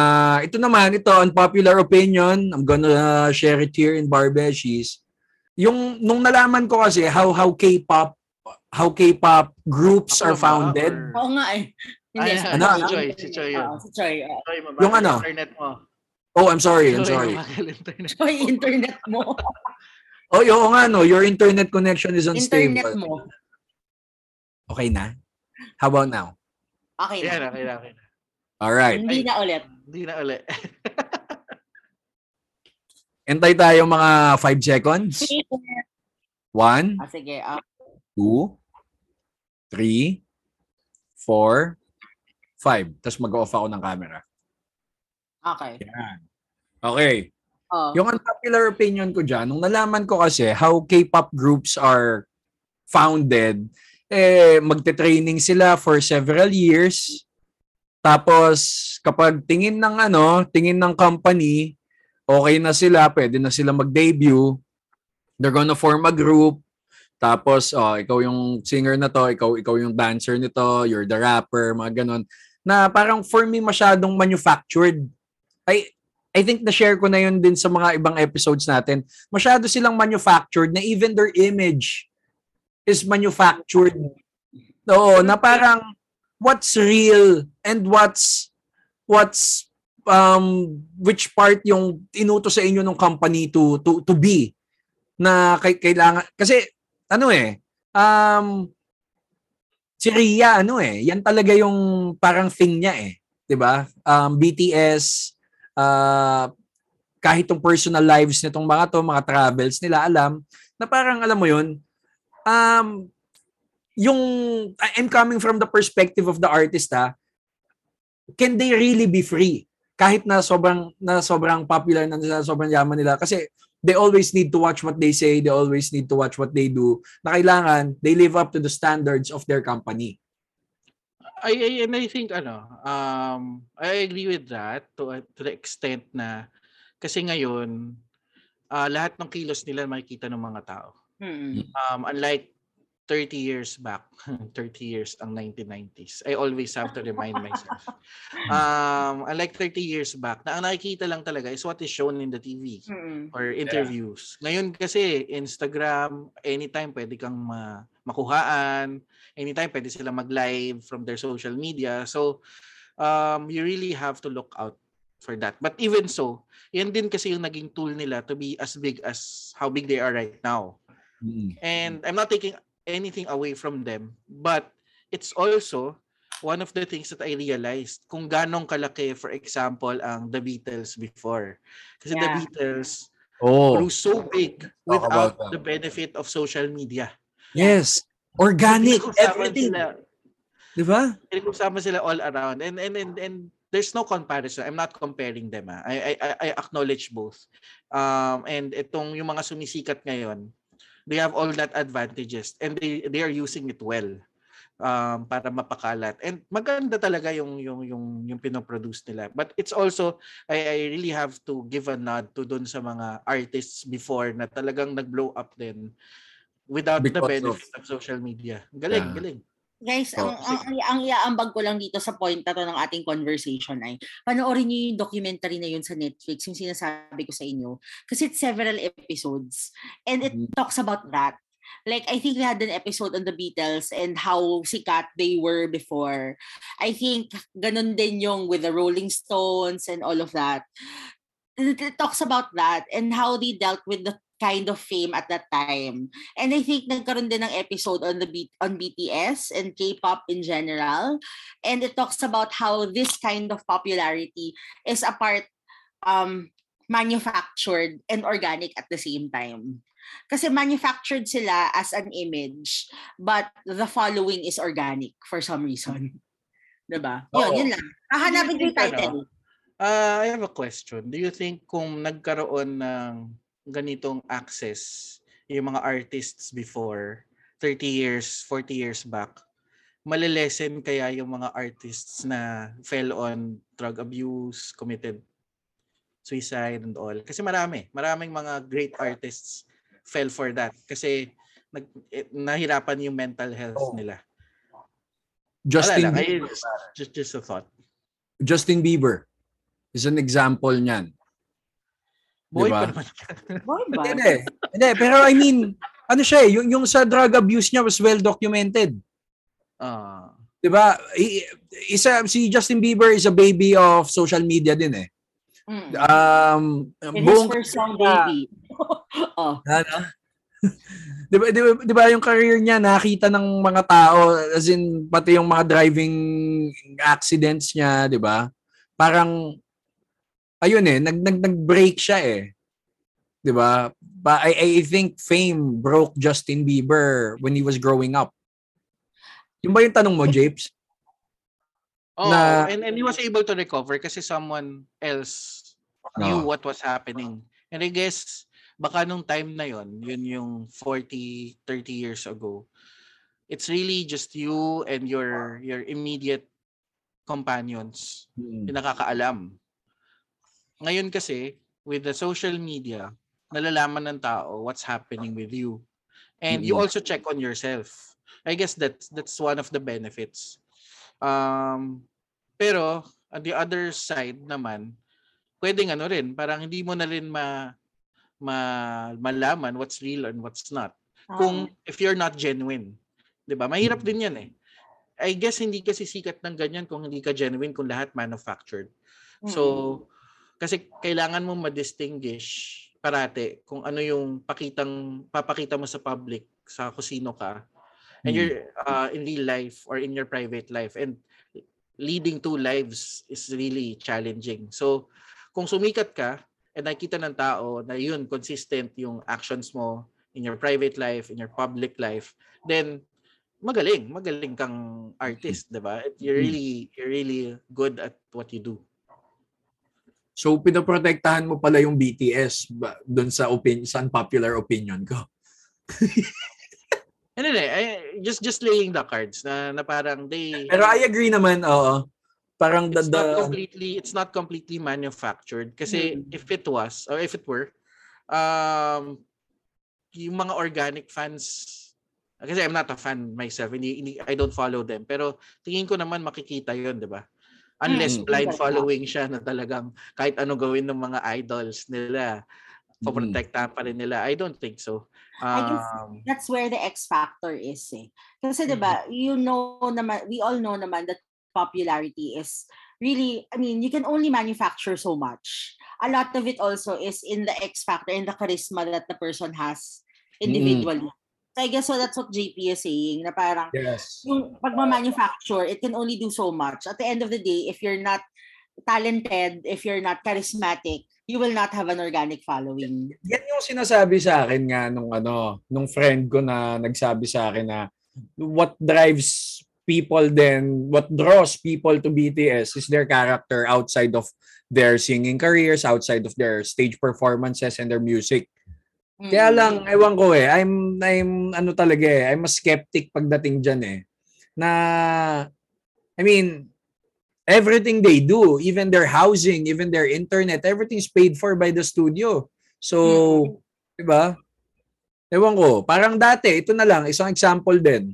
[0.46, 5.02] ito naman ito unpopular opinion I'm gonna share it here in Barbeshies
[5.58, 8.14] yung nung nalaman ko kasi how how K-pop
[8.70, 11.74] how K-pop groups are founded Oo nga eh.
[12.16, 13.76] Hindi, ano, si Choi, si Choi yun.
[13.76, 14.24] Si Choi.
[14.80, 15.20] Yung ano?
[15.20, 15.84] internet mo.
[16.36, 18.98] Oh I'm sorry I'm Sorry, yung internet.
[19.08, 19.32] Mo.
[20.26, 22.74] Oh, oo nga no, your internet connection is unstable.
[22.74, 23.22] internet mo.
[24.66, 25.14] Okay na?
[25.78, 26.34] How about now?
[26.98, 27.46] Okay na.
[27.46, 28.02] okay na, okay na.
[28.58, 28.98] All right.
[28.98, 29.62] Hindi na ulit.
[29.86, 30.42] Hindi na ulit.
[33.30, 35.30] Entay tayo mga 5 seconds.
[36.50, 37.38] 1, Ah, sige.
[37.38, 37.62] ah.
[38.18, 38.50] 2,
[39.70, 40.26] 3,
[41.22, 41.78] 4,
[42.58, 42.98] 5.
[42.98, 44.25] Tapos mag-off ako ng camera.
[45.54, 45.78] Okay.
[45.78, 46.18] Yan.
[46.82, 47.16] Okay.
[47.70, 47.90] Oh.
[47.98, 52.26] Yung unpopular opinion ko dyan, nung nalaman ko kasi how K-pop groups are
[52.86, 53.66] founded,
[54.06, 57.26] eh, magte-training sila for several years.
[57.98, 58.62] Tapos,
[59.02, 61.74] kapag tingin ng ano, tingin ng company,
[62.22, 64.54] okay na sila, pwede na sila mag-debut.
[65.34, 66.62] They're gonna form a group.
[67.18, 71.74] Tapos, oh, ikaw yung singer na to, ikaw, ikaw yung dancer nito, you're the rapper,
[71.74, 72.22] mga ganun.
[72.62, 75.02] Na parang for me masyadong manufactured.
[75.66, 75.90] I,
[76.36, 79.02] I think na-share ko na yun din sa mga ibang episodes natin.
[79.28, 82.06] Masyado silang manufactured na even their image
[82.86, 83.98] is manufactured.
[84.86, 85.82] Oo, na parang
[86.38, 88.52] what's real and what's
[89.08, 89.66] what's
[90.06, 94.54] um which part yung inuto sa inyo ng company to to to be
[95.18, 96.62] na kay, kailangan kasi
[97.10, 97.58] ano eh
[97.96, 98.70] um
[99.96, 105.35] si Ria ano eh yan talaga yung parang thing niya eh 'di ba um BTS
[105.76, 106.50] uh,
[107.20, 110.42] kahit tong personal lives nitong mga to, mga travels nila, alam,
[110.80, 111.78] na parang alam mo yun,
[112.46, 112.88] um,
[113.96, 114.20] yung,
[114.96, 117.16] I'm coming from the perspective of the artist ha,
[118.36, 119.64] can they really be free?
[119.96, 123.48] Kahit na sobrang, na sobrang popular na nila, sobrang yaman nila, kasi
[123.80, 126.68] they always need to watch what they say, they always need to watch what they
[126.68, 130.20] do, na kailangan, they live up to the standards of their company.
[131.42, 135.52] I, I and I think ano, um I agree with that to a- to the
[135.52, 136.48] extent na
[136.96, 137.92] kasi ngayon
[138.72, 140.96] ah, lahat ng kilos nila makikita ng mga tao.
[141.20, 141.60] Mm-mm.
[141.76, 142.56] Um unlike
[143.06, 144.02] 30 years back,
[144.56, 146.26] 30 years ang 1990s.
[146.26, 147.80] I always have to remind myself.
[148.46, 152.30] Um, unlike 30 years back, na ang nakikita lang talaga is what is shown in
[152.30, 153.34] the TV Mm-mm.
[153.34, 154.38] or interviews.
[154.38, 159.02] Ngayon kasi Instagram, anytime pwede kang ma- makuhaan,
[159.36, 162.08] anytime pwede sila mag-live from their social media.
[162.08, 162.40] So
[162.96, 164.80] um, you really have to look out
[165.20, 165.56] for that.
[165.60, 169.52] But even so, yan din kasi yung naging tool nila to be as big as
[169.56, 170.80] how big they are right now.
[171.20, 171.56] Mm.
[171.60, 172.56] And I'm not taking
[172.88, 174.72] anything away from them, but
[175.12, 175.96] it's also
[176.44, 180.96] one of the things that I realized kung ganong kalaki, for example, ang The Beatles
[180.96, 181.60] before.
[182.00, 182.36] Kasi The Yeah.
[182.36, 187.12] Beatles Oh, grew so big without the benefit of social media.
[187.52, 188.00] yes.
[188.36, 189.72] Organic, everything.
[189.72, 189.96] Sila,
[190.76, 191.16] Di ba?
[191.32, 192.60] pinag-usapan sila all around.
[192.60, 193.34] And, and, and, and
[193.72, 194.68] there's no comparison.
[194.68, 195.72] I'm not comparing them.
[195.72, 195.80] ah.
[195.88, 197.40] I, I, I- I acknowledge both.
[197.88, 200.52] Um, and itong yung mga sumisikat ngayon,
[201.08, 204.04] they have all that advantages and they, they are using it well
[204.76, 206.20] um, para mapakalat.
[206.20, 209.32] And maganda talaga yung, yung, yung, yung pinoproduce nila.
[209.32, 213.24] But it's also, I, I really have to give a nod to dun sa mga
[213.24, 215.88] artists before na talagang nag-blow up din
[216.66, 218.66] without the Because of- benefit of, social media.
[218.74, 219.14] Galing, Yeah.
[219.14, 219.38] galing.
[219.76, 222.80] Guys, Oh, ang, ang, ang, ang iaambag ko lang dito sa point na to ng
[222.80, 227.44] ating conversation ay panoorin niyo yung documentary na yun sa Netflix, yung sinasabi ko sa
[227.44, 227.76] inyo.
[228.08, 229.76] Kasi it's several episodes
[230.08, 230.48] and it Mhm.
[230.56, 231.36] talks about that.
[231.84, 235.68] Like, I think we had an episode on the Beatles and how sikat they were
[235.68, 236.38] before.
[236.80, 240.64] I think ganun din yung with the Rolling Stones and all of that.
[241.58, 245.48] It talks about that and how they dealt with the kind of fame at that
[245.52, 246.08] time.
[246.36, 250.44] And I think nagkaroon din ng episode on the B- on BTS and K-pop in
[250.44, 251.18] general.
[251.64, 254.52] And it talks about how this kind of popularity
[254.84, 255.48] is a part
[256.04, 256.52] um
[256.86, 259.82] manufactured and organic at the same time.
[260.30, 262.86] Kasi manufactured sila as an image,
[263.18, 266.22] but the following is organic for some reason.
[266.86, 267.26] 'Di ba?
[267.34, 267.56] Yun, Oo.
[267.58, 267.86] yun lang.
[268.14, 269.20] Hahanapin ko yung ano, title.
[269.76, 271.10] Uh, I have a question.
[271.10, 273.12] Do you think kung nagkaroon ng
[273.66, 277.22] ganitong access yung mga artists before
[277.58, 279.30] 30 years, 40 years back,
[280.06, 285.18] malilesen kaya yung mga artists na fell on drug abuse, committed
[286.22, 287.14] suicide and all?
[287.22, 289.66] Kasi marami, maraming mga great artists
[290.06, 291.30] fell for that kasi
[291.74, 293.94] nag, eh, nahirapan yung mental health Oh.
[293.94, 294.22] nila.
[295.66, 297.66] Justin, Wala lang, Bieber, I- just, just a thought.
[298.38, 299.26] Justin Bieber
[299.90, 301.15] is an example niyan.
[302.56, 302.80] Boy Diba?
[302.80, 303.04] pa naman.
[303.68, 304.02] Boy ba?
[304.08, 304.32] Hindi,
[304.72, 304.88] hindi.
[304.96, 305.76] Pero I mean,
[306.08, 308.96] ano siya eh, yung, yung sa drug abuse niya was well documented.
[309.76, 310.32] Ah.
[310.64, 310.96] 'Di ba?
[311.20, 311.44] I-
[311.92, 315.08] Isa si Justin Bieber is a baby of social media din eh.
[315.68, 315.88] Mm.
[315.98, 316.62] Um
[317.12, 318.48] his buong first song, baby.
[319.38, 319.60] oh.
[319.60, 319.96] ano?
[321.28, 325.10] 'Di ba, 'di ba, 'di ba yung career niya nakita ng mga tao as in
[325.10, 326.16] pati yung mga driving
[327.02, 328.48] accidents niya, 'di ba?
[328.94, 329.58] Parang
[330.60, 332.42] ayun eh, nag nag nag-break siya eh.
[333.44, 333.92] 'Di ba?
[334.00, 338.34] But I I think fame broke Justin Bieber when he was growing up.
[339.62, 340.70] Yung ba yung tanong mo, Japes?
[342.16, 345.62] Oh, na- and, and he was able to recover kasi someone else
[346.16, 346.48] knew No.
[346.48, 347.44] what was happening.
[347.68, 348.48] And I guess,
[348.80, 352.64] baka nung time na yon yun yung 40, 30 years ago,
[353.52, 356.48] it's really just you and your your immediate
[357.28, 358.64] companions Mm.
[358.70, 359.38] yung nakakaalam.
[360.82, 361.56] Ngayon kasi,
[361.86, 363.14] with the social media,
[363.54, 365.80] nalalaman ng tao what's happening with you.
[366.42, 366.84] And you Mm.
[366.84, 368.16] also check on yourself.
[368.44, 370.60] I guess that's that's one of the benefits.
[371.22, 372.04] Um,
[372.60, 374.92] pero on the other side naman,
[375.64, 377.72] pwedeng ano rin, parang hindi mo na rin ma,
[378.36, 378.58] ma
[379.16, 380.92] malaman what's real and what's not.
[381.32, 383.00] Kung if you're not genuine.
[383.48, 383.66] 'Di ba?
[383.70, 384.50] Mahirap din 'yan eh.
[385.16, 388.92] I guess hindi kasi sikat ng ganyan kung hindi ka genuine kung lahat manufactured.
[389.48, 389.62] So,
[390.56, 397.36] kasi kailangan mo ma-distinguish parate kung ano yung pakitang papakita mo sa public sa kusino
[397.36, 397.62] ka
[398.26, 398.36] and Mm.
[398.42, 401.14] you're uh, in real life or in your private life and
[401.96, 404.68] leading two lives is really challenging.
[404.68, 405.08] So,
[405.56, 406.42] kung sumikat ka
[406.76, 410.04] and nakita ng tao na yun consistent yung actions mo
[410.36, 412.36] in your private life, in your public life,
[412.68, 413.00] then
[413.62, 416.04] magaling, magaling kang artist, 'di ba?
[416.20, 416.44] You're Mm.
[416.50, 417.42] really you're really
[417.72, 418.76] good at what you do.
[420.36, 425.16] So pinoprotektahan mo pala yung BTS ba, doon sa opinion sa unpopular opinion ko.
[427.36, 431.28] Ano na, eh, just just laying the cards na, na parang they Pero I agree
[431.28, 432.08] naman, oo.
[432.56, 436.32] Parang the, it's the not completely it's not completely manufactured kasi Mm.
[436.32, 437.68] if it was or if it were
[438.32, 439.20] um
[440.16, 441.76] yung mga organic fans
[442.36, 443.72] Kasi I'm not a fan myself.
[443.72, 445.08] Hindi, hindi, I don't follow them.
[445.08, 447.24] Pero tingin ko naman makikita yon di ba?
[447.76, 448.24] Unless Mm.
[448.24, 452.40] blind following siya na talagang kahit ano gawin ng mga idols nila,
[453.04, 454.24] poprotektahan pa rin nila.
[454.24, 455.06] I don't think so.
[455.44, 458.08] I guess Um, that's where the X factor is eh.
[458.40, 461.20] Kasi 'di ba, you know naman we all know naman that
[461.52, 462.64] popularity is
[463.00, 465.76] really I mean, you can only manufacture so much.
[466.00, 469.16] A lot of it also is in the X factor in the charisma that the
[469.20, 470.00] person has
[470.40, 471.04] individually.
[471.04, 471.25] So
[471.56, 474.20] I guess so that's what JP is saying na parang Yes.
[474.28, 476.84] yung pagma-manufacture, it can only do so much.
[476.84, 478.20] At the end of the day, if you're not
[478.84, 483.08] talented, if you're not charismatic, you will not have an organic following.
[483.24, 487.66] Yan yung sinasabi sa akin nga nung ano, nung friend ko na nagsabi sa akin
[487.66, 487.88] na
[488.36, 494.28] what drives people then, what draws people to BTS is their character outside of
[494.68, 498.50] their singing careers, outside of their stage performances and their music.
[499.16, 499.56] Kaya Mm.
[499.56, 503.98] lang, ewan ko eh, I'm, I'm ano talaga eh, I'm a skeptic pagdating dyan eh.
[504.52, 504.70] Na,
[506.16, 506.68] I mean,
[507.48, 512.44] everything they do, even their housing, even their internet, everything's paid for by the studio.
[512.76, 513.60] So,
[513.96, 514.36] di ba?
[515.32, 518.12] Ewan ko, parang dati, ito na lang, isang example din.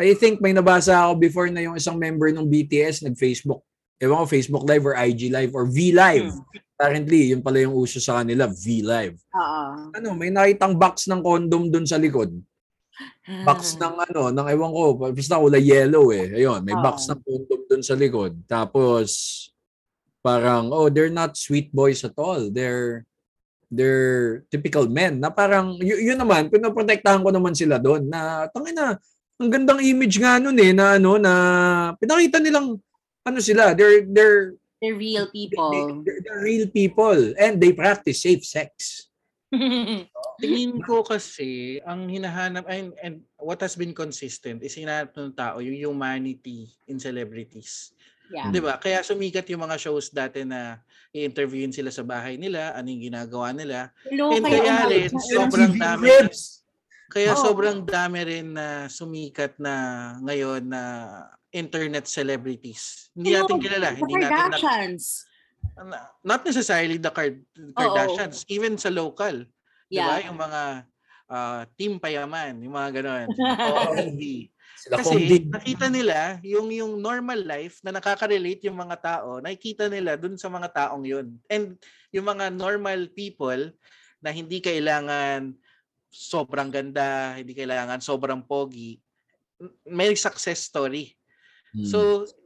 [0.00, 3.62] I think may nabasa ako before na yung isang member ng BTS nag-Facebook.
[4.00, 6.32] Ewan ko, Facebook Live or IG Live or V Live.
[6.80, 9.20] Apparently, yun pala yung uso sa kanila, V Live.
[9.36, 9.92] Oo.
[9.92, 12.32] Ano, may nakitang box ng condom dun sa likod.
[13.44, 13.84] Box Ah.
[13.84, 16.40] ng ano, ng ewan ko, basta kulay yellow eh.
[16.40, 16.80] Ayun, may Oo.
[16.80, 18.32] box ng condom dun sa likod.
[18.48, 19.12] Tapos,
[20.24, 22.48] parang, oh, they're not sweet boys at all.
[22.48, 23.04] They're,
[23.68, 25.20] they're typical men.
[25.20, 28.08] Na parang, y- yun naman, pinoprotektahan ko naman sila doon.
[28.08, 28.96] Na, tangin na,
[29.36, 31.32] ang gandang image nga nun eh, na ano, na,
[32.00, 32.80] pinakita nilang,
[33.20, 36.02] ano sila, they're, they're, They're real people.
[36.04, 37.36] they're, they're real people.
[37.36, 39.06] And they practice safe sex.
[40.40, 45.60] Tingin ko kasi, ang hinahanap, and, and what has been consistent is hinahanap ng tao
[45.60, 47.92] yung humanity in celebrities.
[48.30, 48.48] yeah.
[48.48, 48.78] 'Di ba?
[48.78, 50.78] Kaya sumikat yung mga shows dati na
[51.10, 53.90] i-interviewin sila sa bahay nila, ano yung ginagawa nila.
[54.06, 56.06] Hello, And kaya rin, sobrang dami.
[56.06, 56.59] Cribs.
[57.10, 57.42] Kaya Oo.
[57.42, 59.74] sobrang dami rin na sumikat na
[60.22, 60.82] ngayon na
[61.50, 63.10] internet celebrities.
[63.18, 65.04] Hindi Hello, natin kilala, the hindi natin na, Kardashians.
[65.74, 67.42] na- not necessarily the Card-
[67.74, 69.42] Kardashians, even sa local.
[69.90, 70.22] 'Di ba?
[70.22, 70.30] Yeah.
[70.30, 70.62] Yung mga
[71.30, 73.28] ah, team payaman, yung mga ganon.
[73.66, 73.94] Oo.
[73.94, 74.50] OMD.
[74.80, 79.92] Sila Kasi Kong nakita nila yung yung normal life na nakaka-relate yung mga tao, nakikita
[79.92, 81.36] nila dun sa mga taong yun.
[81.52, 81.76] And
[82.14, 83.76] yung mga normal people
[84.24, 85.52] na hindi kailangan
[86.10, 88.98] sobrang ganda, hindi kailangan sobrang pogi,
[89.86, 91.14] may success story.
[91.70, 91.86] Hmm.
[91.86, 91.98] So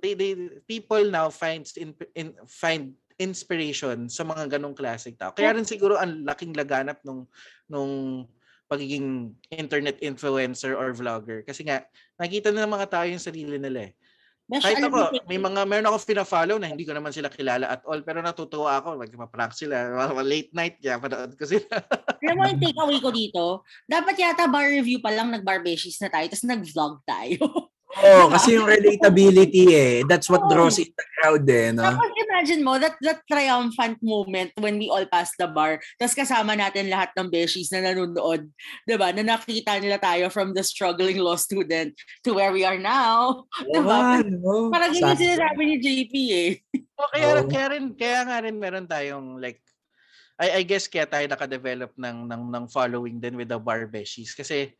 [0.04, 0.36] they, they
[0.68, 5.32] people now finds in, in find inspiration sa mga ganong klaseng tao.
[5.32, 7.24] Kaya rin siguro ang laking laganap nung
[7.70, 8.26] nung
[8.68, 11.84] pagiging internet influencer or vlogger kasi nga
[12.16, 13.92] nakita na ng mga tao yung sarili nila eh.
[14.44, 17.80] Besh, Kahit ako, may mga meron ako pina-follow na hindi ko naman sila kilala at
[17.88, 19.88] all pero natutuwa ako magpa-prank sila,
[20.20, 21.64] late night kaya panood ko sila.
[22.28, 23.44] alam mo yung takeaway ko dito,
[23.88, 27.40] dapat yata bar review pa lang nag-bar beshies na tayo, tapos nag-vlog tayo.
[27.94, 29.94] Oo, kasi yung relatability eh.
[30.08, 31.86] That's what draws in the crowd eh, no?
[31.86, 36.58] Tapos imagine mo, that, that triumphant moment when we all passed the bar, tapos kasama
[36.58, 38.50] natin lahat ng beshies na nanonood,
[38.82, 39.14] di ba?
[39.14, 41.94] Na nakita nila tayo from the struggling law student
[42.26, 43.46] to where we are now.
[43.74, 44.22] Diba?
[44.26, 44.70] no?
[44.74, 46.50] Parang ganyan Sa- sinasabi ni JP eh.
[46.94, 47.50] O kaya Oo.
[47.50, 49.58] kaya rin kaya nga rin meron tayong like
[50.38, 54.34] I I guess kaya tayo naka-develop ng ng ng following din with the bar beshies
[54.34, 54.74] kasi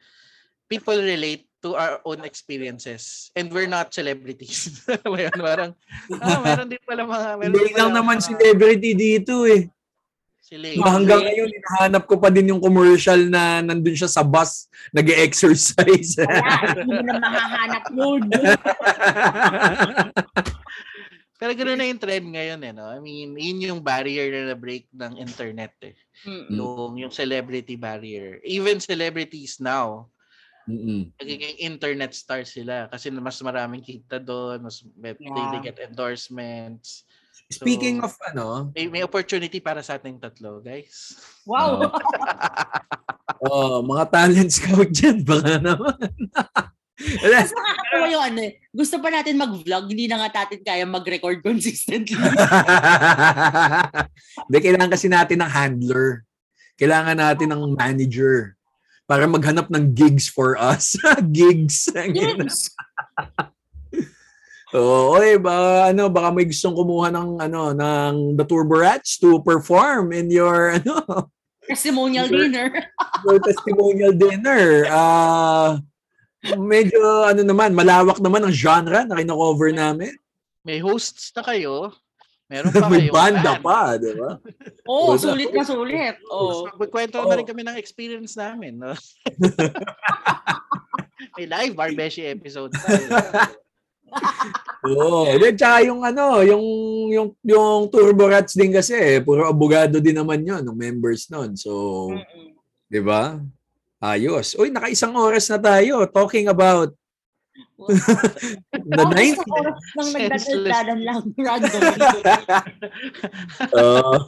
[0.70, 4.84] people relate to our own experiences and we're not celebrities.
[5.08, 5.72] Yun, parang
[6.20, 9.72] ah, meron din pala mga meron Hindi din lang naman mga- celebrity dito eh.
[10.44, 14.68] sila Diba, hanggang ngayon, hinahanap ko pa din yung commercial na nandun siya sa bus,
[14.92, 18.22] nag exercise Wala, hindi mo na mahahanap yun.
[21.40, 22.88] Pero ganoon na yung trend ngayon eh, no?
[22.92, 25.96] I mean, yun yung barrier na na-break ng internet eh.
[26.28, 26.52] Mm-mm.
[26.56, 28.40] Yung, yung celebrity barrier.
[28.44, 30.12] Even celebrities now,
[30.64, 31.12] Mm-mm.
[31.20, 35.60] nagiging internet stars sila kasi mas maraming kita doon, mas may, they, they Yeah.
[35.60, 37.04] get endorsements.
[37.52, 41.12] Speaking So- of ano, May, may opportunity para sa ating tatlo, guys.
[41.44, 41.92] Wow.
[43.44, 46.00] oh, mga talent scout dyan, baka naman.
[47.26, 48.52] Mas nakakatawa yung ano eh.
[48.70, 52.16] Gusto pa natin mag-vlog, hindi na nga natin kaya mag-record consistently.
[54.46, 56.22] Hindi, kailangan kasi natin ng handler.
[56.78, 58.54] Kailangan natin ng manager
[59.04, 60.96] para maghanap ng gigs for us.
[61.36, 61.88] gigs.
[61.92, 62.72] yes.
[64.74, 69.38] Oo, oy, ba ano, baka may gustong kumuha ng ano ng The Turbo Rats to
[69.46, 71.30] perform in your ano,
[71.64, 72.68] Testimonial dinner.
[73.24, 74.84] your testimonial dinner.
[74.90, 75.78] Ah,
[76.58, 80.12] medyo ano naman, malawak naman ang genre na kino-cover namin.
[80.66, 81.94] May hosts na kayo.
[82.54, 83.14] Meron pa May kayo.
[83.18, 84.38] banda pa, di ba?
[84.90, 85.22] Oo, Wala.
[85.26, 86.14] sulit na sulit.
[86.30, 86.70] Oo.
[86.78, 87.26] Magkwento Oo.
[87.26, 88.78] na rin kami ng experience namin.
[88.78, 88.94] No?
[91.34, 93.10] May live Barbeshi episode tayo.
[94.86, 95.34] Oo.
[95.34, 96.62] Then, tsaka yung ano, yung,
[97.10, 101.58] yung, yung Turbo Rats din kasi, eh, puro abogado din naman yon ng members nun.
[101.58, 102.06] So,
[102.86, 103.34] di ba?
[103.98, 104.54] Ayos.
[104.54, 106.94] Uy, naka-isang oras na tayo talking about
[108.74, 109.36] the Ako 90s.
[109.36, 111.82] sa oras nang nagdadaldalan lang random.
[113.70, 114.18] Uh,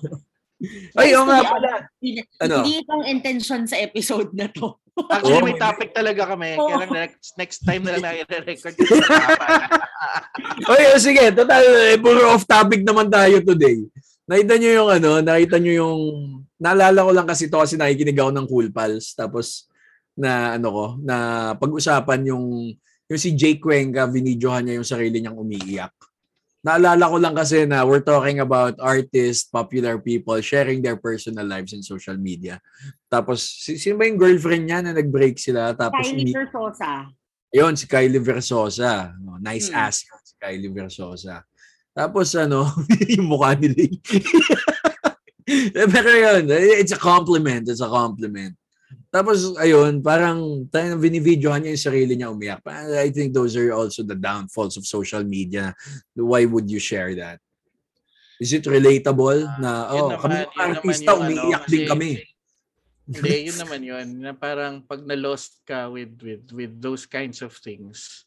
[0.97, 1.73] ay, oo nga pala.
[2.01, 2.65] Hindi, Ano?
[2.65, 4.81] hindi ito ang intention sa episode na to.
[5.13, 5.49] Actually, Oo.
[5.53, 6.57] may topic talaga kami.
[6.57, 6.73] Oo.
[6.73, 8.73] Kaya lang next, next time na lang nai-record.
[10.73, 11.61] Oy, oh, sige, total,
[11.93, 13.85] eh, puro off topic naman tayo today.
[14.25, 16.01] Nakita nyo yung ano, nakita nyo yung,
[16.57, 19.13] naalala ko lang kasi to kasi nakikinig ako ng Cool Pals.
[19.13, 19.69] Tapos,
[20.17, 21.17] na ano ko, na
[21.61, 22.73] pag-usapan yung,
[23.07, 25.95] yung si Jake Cuenca, vinidyohan niya yung sarili niyang umiiyak.
[26.67, 31.71] Naalala ko lang kasi na we're talking about artists, popular people sharing their personal lives
[31.71, 32.59] in social media.
[33.07, 35.71] Tapos, si, sino ba yung girlfriend niya na nag-break sila?
[35.79, 37.07] Tapos, Kylie umi- Versosa.
[37.55, 39.15] Yun, si Kylie Versosa.
[39.23, 39.79] No, nice Hmm.
[39.87, 41.47] ass yun, si Kylie Versosa.
[41.95, 42.67] Tapos ano,
[43.15, 43.71] yung mukha ni.
[45.47, 47.71] Eh, Pero yun, it's a compliment.
[47.71, 48.59] It's a compliment.
[49.09, 52.61] Tapos, ayun, parang tayo na binibidyohan niya yung sarili niya umiyak.
[53.01, 55.73] I think those are also the downfalls of social media.
[56.13, 57.39] Why would you share that?
[58.37, 61.81] Is it relatable na, Ah, Yun oh, naman- kami mga artista, yung ano, umiiyak din
[61.81, 62.11] kasi- kami.
[63.07, 64.07] Hindi, yun naman yun.
[64.19, 68.26] Na parang pag na-lost ka with, with, with those kinds of things,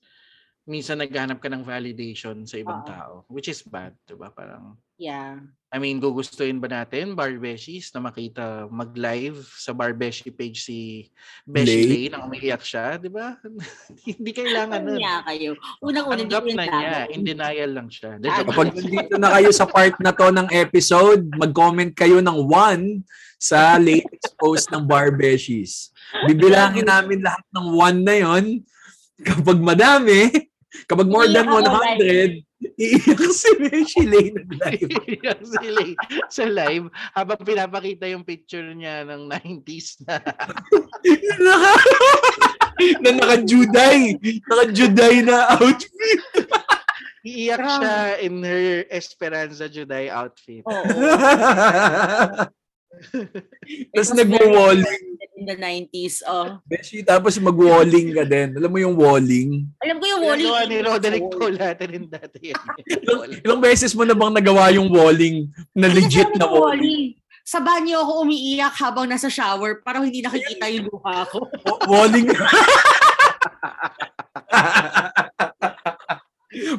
[0.70, 2.88] minsan naghahanap ka ng validation sa ibang Oo.
[2.88, 4.30] tao, which is bad, diba?
[4.30, 5.40] Parang, Yeah.
[5.72, 11.08] I mean, gugustuhin ba natin, Barbeshis, na makita mag-live sa Barbeshi page si
[11.48, 11.86] Beshi Lay?
[11.88, 13.40] Lay na umiiyak siya, di ba?
[14.20, 15.00] Hindi kailangan nun.
[15.00, 15.56] Kanya kayo.
[15.80, 17.00] Unang-una, hindi Tanggap na niya.
[17.16, 18.18] In denial lang siya.
[18.20, 22.18] Di, Ah, joke Kapag nandito na kayo sa part na to ng episode, mag-comment kayo
[22.20, 23.06] ng one
[23.40, 25.94] sa latest post ng Barbeshies.
[26.28, 28.46] Bibilangin namin lahat ng one na yon.
[29.22, 30.49] Kapag madami,
[30.86, 31.58] kapag more than Iiyak ako
[31.98, 32.46] 100,
[32.78, 34.90] iiyak si Beshi Lane nag-live.
[35.10, 35.92] Iiyak si Lay
[36.30, 40.20] sa live habang pinapakita yung picture niya ng 90s na
[43.04, 44.16] na naka-juday.
[44.46, 46.22] Naka-juday na outfit.
[47.26, 50.64] iiyak siya in her Esperanza Juday outfit.
[50.64, 50.84] Oo.
[53.94, 54.84] Tapos very
[55.40, 56.20] In the 90s.
[56.28, 56.60] Oh.
[56.68, 58.60] Beshi, tapos mag-walling ka din.
[58.60, 59.72] Alam mo yung walling?
[59.80, 60.52] Alam ko yung walling.
[60.52, 62.60] Ginagawa ni Roderick Paulate rin dati yan.
[63.08, 67.16] Ilang, ilang beses mo na bang nagawa yung walling na legit Kasi na walling?
[67.48, 71.48] Sa banyo ako umiiyak habang nasa shower para hindi nakikita yung luha ko.
[71.48, 72.28] Wa- Walling.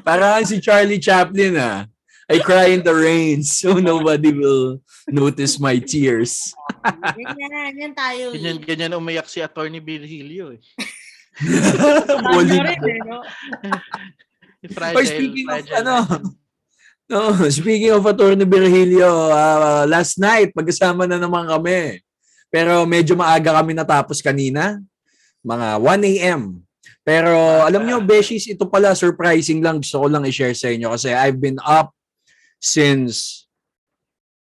[0.06, 1.88] Parang si Charlie Chaplin ah.
[2.30, 4.78] I cry in the rain so nobody will
[5.10, 6.54] notice my tears.
[7.18, 8.30] Ganyan, yan tayo.
[8.30, 10.54] Ganyan, ganyan umiyak si Attorney Virgilio.
[10.54, 10.62] Eh.
[12.30, 12.62] Walling.
[12.62, 13.18] rin, eh, no?
[14.70, 16.22] Fragile, Oy, speaking of fragile ano, natin.
[17.10, 17.20] no,
[17.50, 18.46] speaking of Atty.
[18.46, 21.98] Virgilio, ah, last night, magkasama na naman kami.
[22.46, 24.78] Pero medyo maaga kami natapos kanina.
[25.42, 26.40] Mga 1 a.m.
[27.00, 27.32] Pero
[27.64, 29.80] alam nyo, Beshies, ito pala surprising lang.
[29.82, 31.90] Gusto ko lang i-share sa inyo kasi I've been up
[32.60, 33.48] since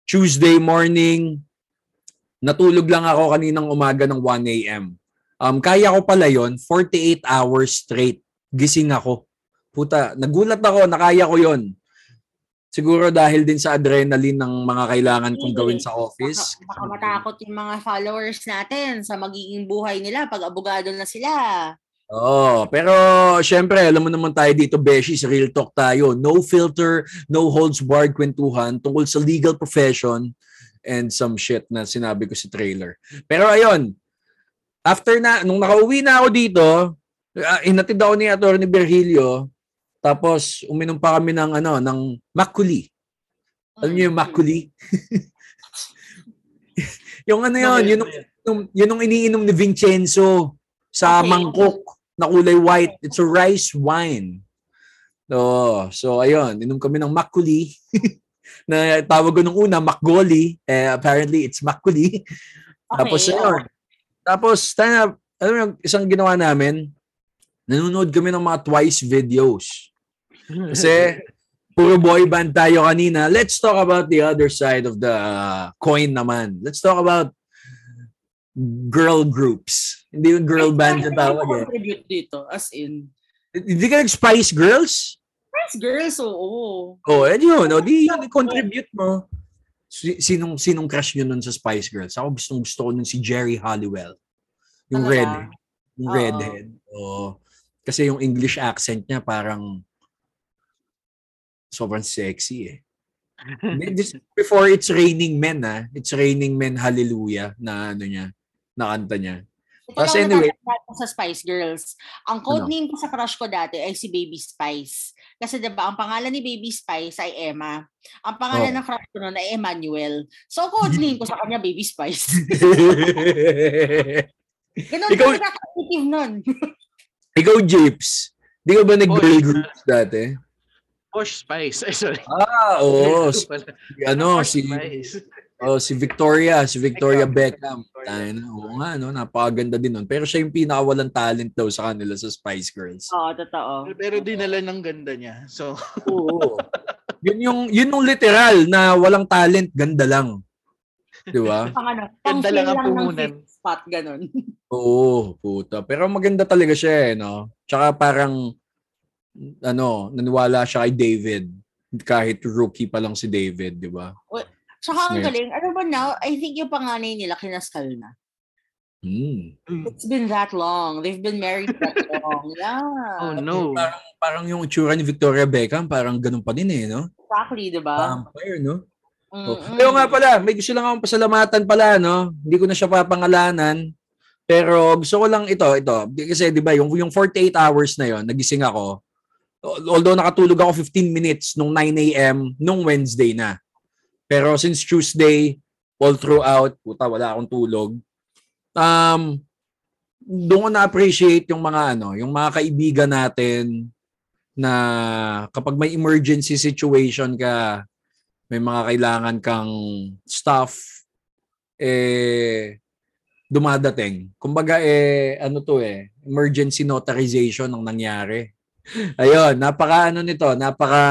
[0.09, 1.45] Tuesday morning.
[2.41, 4.97] Natulog lang ako kaninang umaga ng 1 a.m.
[5.37, 8.25] Um, kaya ko pala yon 48 hours straight.
[8.49, 9.29] Gising ako.
[9.69, 11.77] Puta, nagulat ako, nakaya ko yon.
[12.73, 16.57] Siguro dahil din sa adrenaline ng mga kailangan kong gawin sa office.
[16.61, 21.31] Baka, baka matakot yung mga followers natin sa magiging buhay nila pag abogado na sila.
[22.07, 22.91] Oo, pero
[23.43, 26.15] syempre, alam mo naman tayo dito, Beshi, real talk tayo.
[26.15, 30.31] No filter, no holds barred kwentuhan tungkol sa legal profession
[30.87, 32.95] and some shit na sinabi ko sa trailer.
[33.27, 33.91] Pero ayun,
[34.87, 36.67] after na, nung nakauwi na ako dito,
[37.35, 38.71] uh, inatid ako ni Atty.
[38.71, 39.51] Virgilio,
[39.99, 41.99] tapos uminom pa kami ng ano, ng
[42.31, 42.87] makuli.
[43.83, 44.71] Alam niyo yung makuli?
[47.29, 48.11] yung ano yun, yun, yung,
[48.47, 50.55] yung, yun yung iniinom ni Vincenzo
[50.87, 51.35] sa Okay.
[51.35, 52.97] mangkok na kulay white.
[53.05, 54.41] It's a rice wine.
[55.29, 57.77] So, so ayun, inom kami ng makuli.
[58.69, 60.57] na tawag ko nung una, makgoli.
[60.67, 62.25] Eh, apparently, it's makuli.
[62.89, 63.63] Tapos, ayun.
[64.25, 66.91] Tapos, tayo, alam mo, yung isang ginawa namin,
[67.67, 69.91] nanonood kami ng mga twice videos.
[70.47, 71.23] Kasi,
[71.77, 73.29] puro boy band tayo kanina.
[73.29, 76.63] Let's talk about the other side of the uh, coin naman.
[76.63, 77.35] Let's talk about
[78.89, 80.05] girl groups.
[80.09, 81.65] Hindi yung girl band na tawag eh.
[81.69, 83.05] contribute dito, as in.
[83.53, 85.21] Hindi ka nag-Spice Girls?
[85.45, 86.97] Spice Girls, oo.
[86.97, 87.69] Oh, eh yun.
[87.69, 89.29] O, di yun, contribute mo.
[89.85, 92.17] Si- Sinong, sinong crush nyo nun sa Spice Girls?
[92.17, 94.17] Ako gustong gusto ko nun si Jerry Halliwell.
[94.89, 95.13] Yung Talaga?
[95.13, 95.31] red.
[95.97, 96.17] Yung Oo.
[96.17, 96.67] redhead.
[96.91, 97.29] Oh.
[97.85, 99.79] Kasi yung English accent niya parang
[101.69, 102.77] sobrang sexy eh.
[103.93, 105.85] This, before it's raining men ah.
[105.93, 108.33] It's raining men hallelujah na ano niya.
[108.77, 109.41] Na kanta niya.
[109.87, 110.51] Ito Tapos lang anyway-
[110.93, 111.95] sa Spice Girls.
[112.25, 112.71] Ang code Ano?
[112.71, 115.11] name ko sa crush ko dati ay si Baby Spice.
[115.37, 117.85] Kasi 'di ba ang pangalan ni Baby Spice ay Emma.
[118.21, 118.75] Ang pangalan Oh.
[118.75, 120.15] ng crush ko noon ay Emmanuel.
[120.47, 122.27] So code name ko sa kanya Baby Spice.
[124.77, 126.31] Ganun Ikaw- ka creative nun.
[127.39, 128.33] Ikaw, Japes.
[128.61, 129.41] Di ka ba nag-girl Oy.
[129.41, 130.33] groups dati?
[131.07, 131.85] Posh Spice.
[131.85, 132.21] Ay, sorry.
[132.27, 133.29] Ah, oo.
[133.29, 133.45] Ito Si,
[134.03, 135.21] ano, Posh si, Spice.
[135.61, 136.63] Oh, si Victoria.
[136.65, 137.81] Si Victoria Beckham.
[137.81, 138.05] Beckham.
[138.05, 138.43] Tayo na.
[138.53, 139.09] Oo nga, no?
[139.09, 140.07] Napakaganda din nun.
[140.07, 143.09] Pero siya yung pinakawalang talent daw sa kanila sa Spice Girls.
[143.11, 143.73] Oo, totoo.
[143.95, 145.43] Pero dinala ng ganda niya.
[145.49, 145.73] So,
[146.07, 146.55] Oo.
[147.19, 150.39] yun yung, yun yung literal na walang talent, ganda lang.
[151.27, 151.67] Di ba?
[151.75, 153.31] Ano, Ganda lang ang ng puhunan.
[153.43, 154.21] spot, ganun.
[154.71, 155.83] Oo, puta.
[155.83, 157.51] Pero maganda talaga siya eh, no?
[157.67, 158.55] Tsaka parang,
[159.59, 161.45] ano, naniwala siya kay David.
[162.03, 164.11] Kahit rookie pa lang si David, di ba?
[164.81, 168.13] Tsaka ang galing, ano ba now, I think yung panganay nila kinasal na.
[169.01, 169.53] Hmm.
[169.85, 171.05] It's been that long.
[171.05, 172.49] They've been married that long.
[172.57, 172.81] Yeah.
[173.21, 173.77] oh no.
[173.77, 177.05] Parang, parang yung itsura ni Victoria Beckham, parang ganun pa din eh, no?
[177.13, 177.95] Exactly, di ba?
[178.17, 178.85] Vampire, no?
[179.29, 179.59] Oh.
[179.59, 179.75] Mm-mm.
[179.77, 182.33] Pero nga pala, may gusto lang akong pasalamatan pala, no?
[182.41, 183.91] Hindi ko na siya papangalanan.
[184.47, 185.95] Pero gusto ko lang ito, ito.
[186.07, 189.03] Kasi di ba, yung, yung 48 hours na yon nagising ako.
[189.61, 192.55] Although nakatulog ako 15 minutes nung 9 a.m.
[192.55, 193.59] nung Wednesday na.
[194.27, 195.55] Pero since Tuesday,
[195.97, 197.89] all throughout, puta, wala akong tulog.
[198.77, 199.41] Um,
[200.21, 203.87] doon ko na-appreciate yung mga ano, yung mga kaibigan natin
[204.51, 204.73] na
[205.55, 207.87] kapag may emergency situation ka,
[208.51, 209.71] may mga kailangan kang
[210.27, 210.75] stuff,
[211.79, 212.83] eh,
[213.47, 214.35] dumadating.
[214.35, 218.51] Kumbaga, eh, ano to eh, emergency notarization ang nangyari.
[219.19, 221.03] Ayun, napaka ano nito, napaka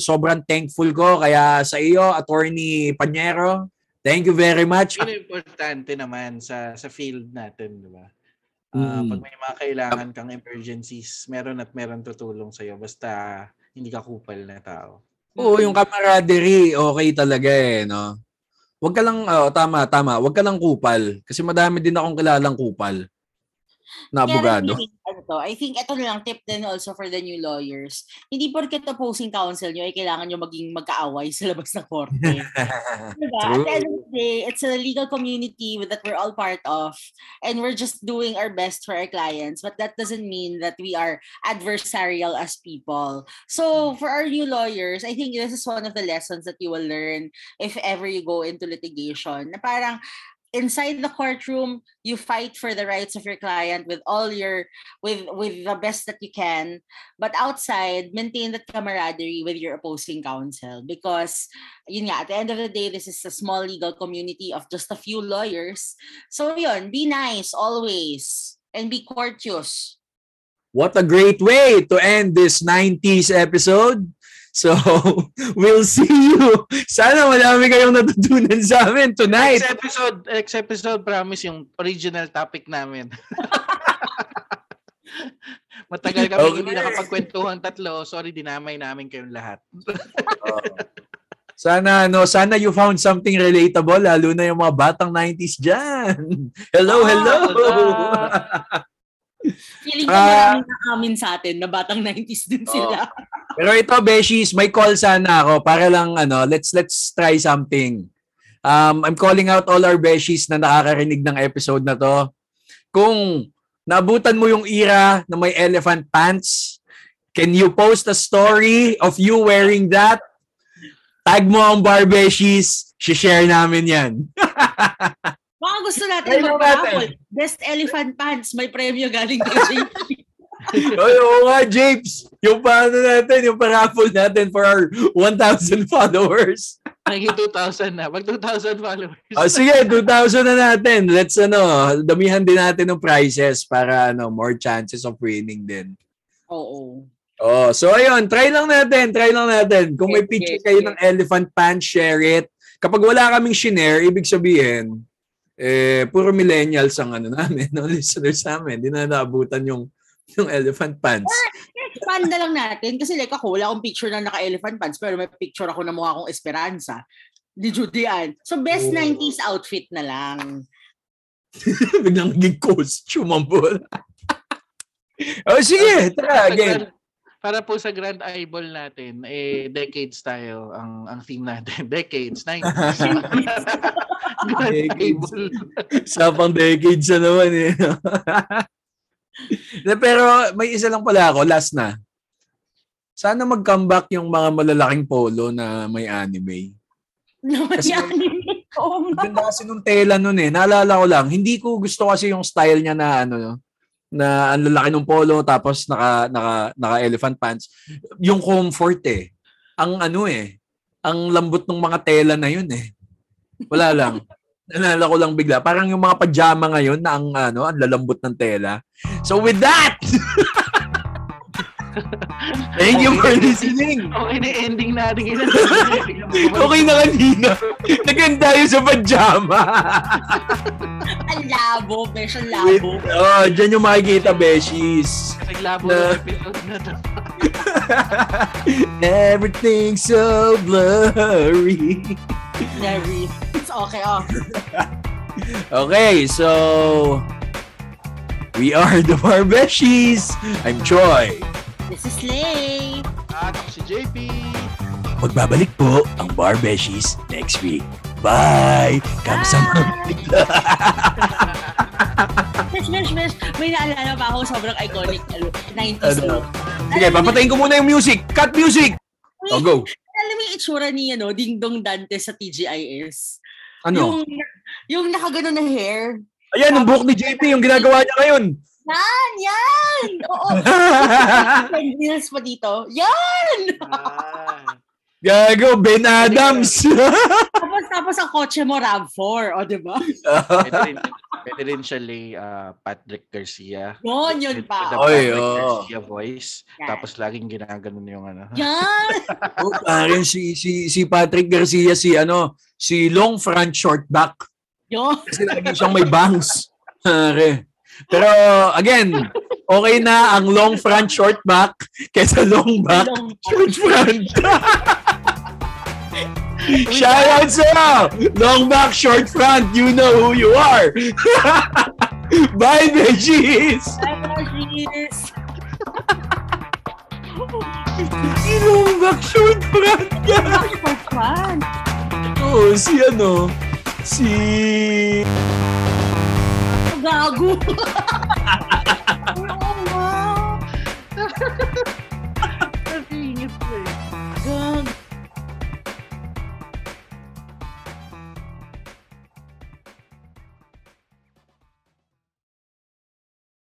[0.00, 3.68] sobrang thankful ko kaya sa iyo, Attorney Panyero.
[4.00, 4.96] Thank you very much.
[4.96, 8.08] Yun importante naman sa sa field natin, di ba?
[8.72, 9.10] Ah, Mm.
[9.12, 12.78] Pag may mga kailangan kang emergencies, meron at meron tutulong sa'yo.
[12.78, 13.42] Basta
[13.74, 15.02] hindi ka kupal na tao.
[15.34, 18.22] Oo, yung camaraderie, okay talaga eh, no?
[18.78, 21.18] Huwag ka lang, oh, tama, tama, huwag ka lang kupal.
[21.26, 23.10] Kasi madami din akong kilalang kupal
[24.12, 24.74] na abogado.
[25.10, 28.06] ano to, I think ito na lang tip din also for the new lawyers.
[28.30, 32.18] Hindi porket opposing counsel nyo ay kailangan nyo maging magkaaway sa labas ng korte.
[33.20, 33.40] Diba?
[33.42, 33.64] At True.
[33.64, 36.94] the end of the day, it's a legal community that we're all part of.
[37.42, 39.62] And we're just doing our best for our clients.
[39.62, 43.26] But that doesn't mean that we are adversarial as people.
[43.48, 46.70] So for our new lawyers, I think this is one of the lessons that you
[46.70, 49.50] will learn if ever you go into litigation.
[49.50, 49.98] Na parang
[50.52, 54.66] inside the courtroom you fight for the rights of your client with all your
[55.02, 56.80] with with the best that you can
[57.18, 61.46] but outside maintain that camaraderie with your opposing counsel because
[61.90, 64.66] yun nga, at the end of the day, this is a small legal community of
[64.70, 65.94] just a few lawyers.
[66.30, 69.98] So yun, be nice always and be courteous.
[70.72, 74.06] What a great way to end this 90s episode.
[74.50, 74.74] So,
[75.58, 76.66] we'll see you.
[76.90, 79.62] Sana marami kayong natutunan sa amin tonight.
[79.62, 83.10] Next episode, next episode, promise yung original topic namin.
[85.90, 86.58] Matagal kami Okay.
[86.62, 88.06] hindi nakapagkwentuhan tatlo.
[88.06, 89.58] Sorry, dinamay namin kayong lahat.
[91.60, 96.16] Sana no, sana you found something relatable lalo na yung mga batang 90s diyan.
[96.72, 97.36] Hello, Ah, hello.
[99.82, 100.26] Feeling ko Ah.
[100.58, 103.08] maraming nakamin sa atin na batang 90s din sila.
[103.54, 108.06] Pero ito, Beshies, may call sana ako para lang ano, let's let's try something.
[108.60, 112.28] Um, I'm calling out all our Beshies na nakakarinig ng episode na to.
[112.92, 113.48] Kung
[113.82, 116.78] nabutan mo yung era na may elephant pants,
[117.32, 120.20] can you post a story of you wearing that?
[121.24, 124.12] Tag mo ang bar Beshies, share namin yan.
[125.60, 129.94] Baka gusto natin Try lang mag Best elephant pants, may premyo galing kay JP.
[130.76, 132.28] Oy, oo nga, Japes.
[132.44, 136.78] Yung paano natin, yung paraffle natin for our 1,000 followers.
[137.08, 138.12] Naging 2,000 na.
[138.12, 139.18] Pag 2,000 followers.
[139.34, 141.08] Oh, sige, 2,000 na natin.
[141.08, 141.58] Let's ano,
[142.04, 145.96] damihan din natin ng prizes para ano, more chances of winning din.
[146.46, 147.08] Oo.
[147.40, 149.96] Oh, so ayun, try lang natin, try lang natin.
[149.96, 152.52] Kung may picture kayo ng elephant pants, share it.
[152.76, 155.08] Kapag wala kaming shinare, ibig sabihin,
[155.60, 158.80] eh, puro millennials ang ano namin, no, listeners namin.
[158.80, 159.92] Di na naabutan yung,
[160.40, 161.28] yung elephant pants.
[162.00, 162.96] Panda lang natin.
[162.96, 166.16] Kasi like ako, wala akong picture na naka-elephant pants pero may picture ako na mukha
[166.16, 167.04] akong Esperanza.
[167.60, 168.32] Ni Judy Ann.
[168.40, 168.96] So best Oh.
[168.96, 170.64] 90s outfit na lang.
[172.06, 173.84] Biglang naging costume ang bola.
[175.50, 176.88] oh, sige, tara, again.
[177.40, 181.88] Para po sa Grand Eyeball natin, eh, decades tayo ang ang theme natin.
[181.96, 183.00] Decades, 90s.
[184.52, 185.30] Grand Decades.
[185.32, 185.44] Eyeball.
[186.04, 187.72] Sa pang decades na naman eh.
[189.88, 191.96] Na, Pero may isa lang pala ako, last na.
[193.16, 196.76] Sana mag-comeback yung mga malalaking polo na may anime.
[197.40, 198.08] Naman Kasi- yan.
[198.78, 199.26] Oo nga.
[199.26, 200.52] Ganda kasi nung tela nun eh.
[200.52, 203.58] Naalala ko lang, hindi ko gusto kasi yung style niya na ano,
[204.10, 207.70] na ang lalaki ng polo tapos naka naka naka elephant pants.
[208.18, 209.30] Yung comfort eh.
[209.78, 210.58] Ang ano eh,
[211.00, 212.92] ang lambot ng mga tela na yun eh.
[213.70, 214.14] Wala lang.
[214.70, 215.58] Naalala ko lang bigla.
[215.62, 218.78] Parang yung mga pajama ngayon na ang ano, ang lalambot ng tela.
[219.26, 219.98] So with that,
[222.78, 224.12] Thank you for listening.
[224.12, 225.34] Okay na ending natin.
[226.60, 227.50] Okay na kanina.
[228.06, 229.60] Naganda tayo sa pajama.
[231.34, 232.98] Ang labo, besh, ang labo.
[233.02, 235.34] oh, dyan yung makikita, Beshies.
[235.46, 236.92] Naglabo Na- ng episode na to.
[239.02, 242.02] Everything's so blurry.
[242.78, 243.26] Very.
[243.54, 244.22] It's okay, oh.
[245.72, 247.22] Okay, so
[248.58, 250.30] we are the Barbeshies.
[250.66, 251.38] I'm Troy.
[251.90, 253.02] This is Slay.
[253.34, 254.30] At si JP.
[255.18, 257.82] Magbabalik po ang Barbeshies next week.
[258.22, 259.02] Bye!
[259.26, 260.06] Kamsama.
[262.70, 263.34] Besh, besh, besh.
[263.58, 266.46] May naalala pa ako sobrang iconic ano, 90s Ano?
[266.94, 268.22] Sige, papatayin ko muna yung music.
[268.38, 268.94] Cut music!
[269.50, 269.82] Oh, go.
[269.82, 273.42] Alam mo yung itsura ni ano, Ding Dong Dante sa TGIS?
[273.90, 273.98] Ano?
[273.98, 274.18] Yung,
[274.86, 276.22] yung nakagano na hair.
[276.54, 278.44] Ayan, yung buhok ni JP, yung ginagawa niya ngayon.
[278.88, 279.30] Yan!
[279.40, 280.08] Yan!
[280.32, 280.48] Oo.
[282.00, 282.88] Wheels pa dito.
[282.88, 283.60] Yan!
[283.84, 284.76] Ah,
[285.20, 286.88] Gago, Ben Adams.
[287.52, 289.42] Tapos, tapos ang kotse mo, RAV4.
[289.52, 290.00] O, di ba?
[290.00, 290.96] pwede, rin,
[291.44, 294.00] pwede rin siya lay ah, Patrick Garcia.
[294.00, 294.96] Yun, yun With the pa.
[294.96, 295.56] Oy, Patrick oo.
[295.60, 296.50] Garcia voice.
[296.80, 296.88] Yan.
[296.88, 298.48] Tapos laging ginaganon yung ano.
[298.56, 299.08] Yan!
[299.60, 304.40] oh, parang si, si, si Patrick Garcia, si ano, si long front short back.
[304.88, 305.20] Yun.
[305.20, 306.72] Kasi lagi siyang may bangs.
[307.04, 307.69] Pare.
[308.08, 308.24] Pero
[308.72, 309.28] again,
[309.68, 311.74] okay na ang long front short back
[312.16, 314.24] kaysa long back Long- short front.
[316.92, 318.12] Shout out sa'yo!
[318.38, 320.92] Long back, short front, you know who you are!
[322.60, 323.82] Bye, Veggies!
[324.04, 325.32] Ay, Regis.
[328.62, 330.38] Long back, short front ka!
[330.68, 331.56] Short fun.
[332.44, 333.48] Oh, si ano?
[334.04, 335.24] Si...
[337.00, 337.56] Gago.
[339.40, 341.60] Oo nga.